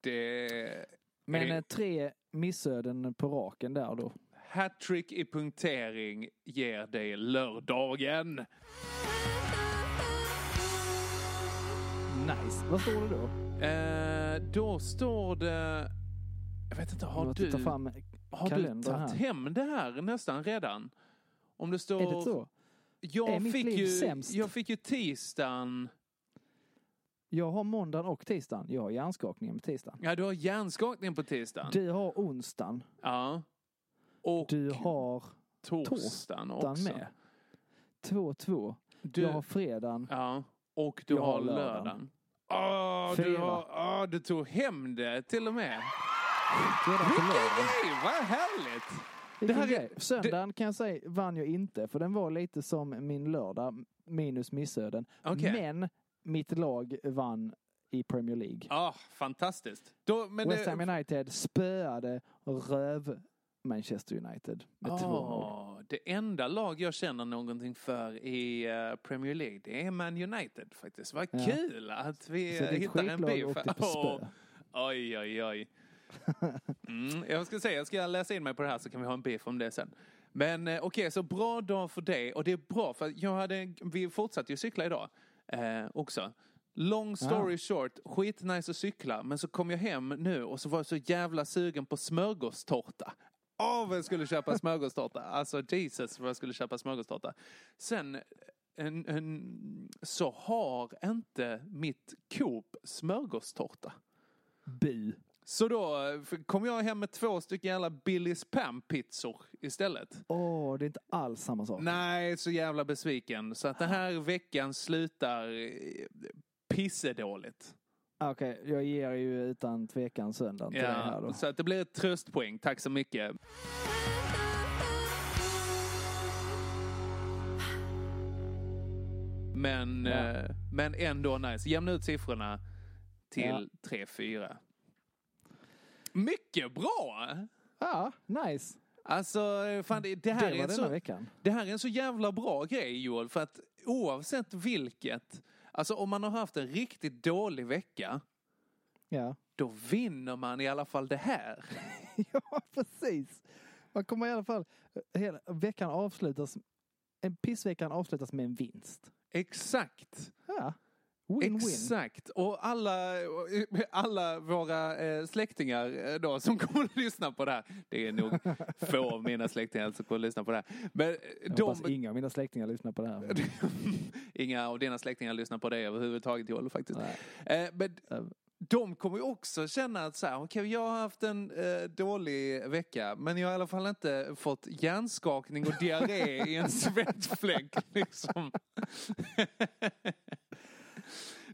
[0.01, 0.87] Det
[1.25, 4.13] Men eh, tre missöden på raken där då.
[4.49, 8.41] Hattrick i punktering ger dig lördagen.
[12.27, 12.67] Nice.
[12.71, 13.65] Vad står det då?
[13.67, 15.89] Eh, då står det...
[16.71, 17.91] Jag vet inte, har du, fram
[18.31, 20.91] har du tagit hem det här nästan redan?
[21.57, 22.03] Om det står...
[22.03, 22.49] Är det så?
[23.01, 24.33] Jag, Är mitt fick liv ju, sämst?
[24.35, 25.89] jag fick ju tisdagen...
[27.33, 28.67] Jag har måndagen och tisdagen.
[28.69, 29.99] Jag har hjärnskakningen på tisdagen.
[30.03, 31.71] Ja, du har hjärnskakning på tisdagen.
[31.73, 32.83] Du har onsdagen.
[33.03, 33.43] Ja.
[34.23, 35.23] Och Du har
[35.63, 36.83] torsdagen torsdagen också.
[36.83, 37.07] med.
[38.03, 38.75] 2-2.
[39.03, 40.07] Du, Jag har fredagen.
[40.11, 40.43] ja,
[40.75, 41.75] och du jag har lördagen.
[41.85, 42.11] lördagen.
[42.51, 45.81] Åh, du, har, åh, du tog hem det till och med.
[46.87, 47.67] Lördagen.
[47.67, 48.85] Hej, vad härligt!
[49.41, 49.89] Vilken här är-.
[50.01, 54.53] Söndagen kan jag säga vann jag inte, för den var lite som min lördag, minus
[54.53, 55.07] missöden.
[55.25, 55.53] Okej.
[55.53, 55.89] Men
[56.23, 57.55] mitt lag vann
[57.91, 58.61] i Premier League.
[58.71, 59.95] Ah, fantastiskt.
[60.05, 63.21] Då, West det- Ham United spöade röv
[63.65, 65.05] Manchester United med 2-0.
[65.05, 70.23] Åh, det enda lag jag känner någonting för i eh, Premier League, det är Man
[70.23, 71.15] United faktiskt.
[71.15, 71.47] Vad Ja.
[71.47, 73.57] kul att vi hittar en beef.
[74.73, 75.69] Oj, oj, oj.
[76.89, 79.07] Mm, jag ska säga, jag ska läsa in mig på det här så kan vi
[79.07, 79.95] ha en beef om det sen.
[80.33, 82.33] Men eh, okej, så bra dag för dig.
[82.33, 85.09] Och det är bra för jag hade, vi fortsatte ju cykla idag
[85.47, 86.33] eh, också.
[86.75, 89.23] Long story short, skitnice att cykla.
[89.23, 93.13] Men så kom jag hem nu och så var jag så jävla sugen på smörgåstårta.
[93.59, 95.21] Åh, vad jag skulle köpa smörgåstårta.
[95.21, 97.35] Alltså Jesus vad jag skulle köpa smörgåstårta.
[97.79, 98.19] Sen
[98.77, 103.93] en, en, så har inte mitt Coop smörgåstårta.
[104.65, 105.13] Bu.
[105.51, 105.97] Så då
[106.47, 110.23] kom jag hem med två stycken jävla Billys Pam-pizzor istället.
[110.29, 111.81] Åh, det är inte alls samma sak.
[111.83, 113.55] Nej, så jävla besviken.
[113.55, 116.07] Så att den här veckan slutar eh,
[116.69, 117.75] pissedåligt.
[118.21, 121.33] Okej, jag ger ju utan tvekan söndagen till dig här Ja, då.
[121.33, 122.59] så att det blir ett tröstpoäng.
[122.59, 123.33] Tack så mycket.
[129.55, 130.13] Men, Ja.
[130.13, 131.69] eh, men ändå nice.
[131.69, 132.59] Jämna ut siffrorna
[133.31, 133.89] till Ja.
[133.91, 134.57] 3-4.
[136.13, 137.37] Mycket bra!
[137.79, 138.79] Ja, nice.
[139.05, 139.41] Alltså,
[139.85, 141.31] fan, det, det, här det är så, veckan.
[141.43, 143.29] det här är en så jävla bra grej Joel.
[143.29, 145.43] För att oavsett vilket,
[145.73, 148.21] alltså om man har haft en riktigt dålig vecka,
[149.09, 149.37] Ja.
[149.57, 151.65] då vinner man i alla fall det här.
[152.33, 153.43] ja, precis.
[153.93, 154.65] Man kommer i alla fall,
[155.15, 156.59] hela veckan avslutas,
[157.21, 159.11] en pissveckan avslutas med en vinst.
[159.33, 160.33] Exakt.
[160.47, 160.75] Ja.
[161.31, 161.69] Win-win.
[161.69, 162.29] Exakt.
[162.29, 163.15] Och alla,
[163.91, 167.65] alla våra eh, släktingar eh, då som kommer att lyssna på det här.
[167.89, 168.39] Det är nog
[168.91, 170.91] få av mina släktingar som kommer att lyssna på det här.
[170.93, 173.37] Men eh, Jag de, hoppas inga av mina släktingar lyssnar på det här.
[174.35, 177.01] Inga av dina släktingar lyssnar på det överhuvudtaget Joel faktiskt.
[177.47, 177.71] Nej.
[177.73, 177.97] Men
[178.69, 182.69] de kommer ju också känna att så här, okej jag har haft en eh, dålig
[182.69, 187.77] vecka men jag har i alla fall inte fått hjärnskakning och diarré i en svettfläck
[187.95, 188.51] liksom.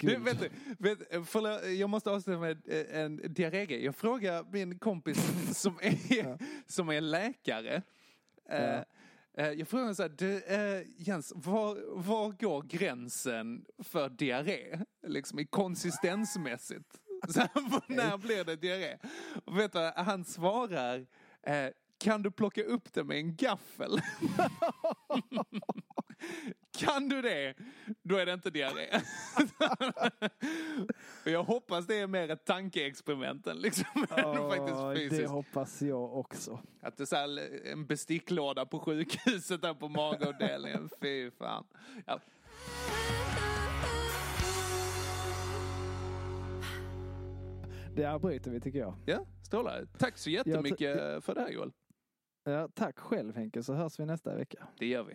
[0.00, 3.84] Du, vet, vet, förlåt, jag måste avsluta med eh, en diarrégrej.
[3.84, 5.18] Jag frågar min kompis
[5.62, 6.38] som är,
[6.72, 7.82] som är läkare.
[8.48, 8.84] Eh, Ja.
[9.42, 10.42] eh, Jag frågar så här, du,
[10.96, 14.78] Jens, var, var går gränsen för diarré?
[15.06, 17.00] Liksom i konsistensmässigt.
[17.28, 17.50] Så här,
[17.92, 18.98] när blir det diarré?
[19.44, 21.06] Och vet du, han svarar,
[21.98, 24.00] kan du plocka upp det med en gaffel?
[26.78, 27.54] Kan du det,
[28.02, 29.00] då är det inte diarré.
[31.24, 35.30] Jag hoppas det är mer ett tankeexperiment än liksom åh, faktiskt det fysiskt.
[35.30, 36.60] hoppas jag också.
[36.82, 37.38] Att det är så här
[37.72, 40.88] en besticklåda på sjukhuset där på magavdelningen.
[41.00, 41.64] Fy fan.
[42.06, 42.20] Ja.
[47.94, 48.94] Det här bryter vi tycker jag.
[49.06, 49.86] ja, strålar.
[49.98, 51.72] Tack så jättemycket för det här Joel.
[52.44, 54.68] Ja, tack själv Henke, så hörs vi nästa vecka.
[54.78, 55.14] Det gör vi.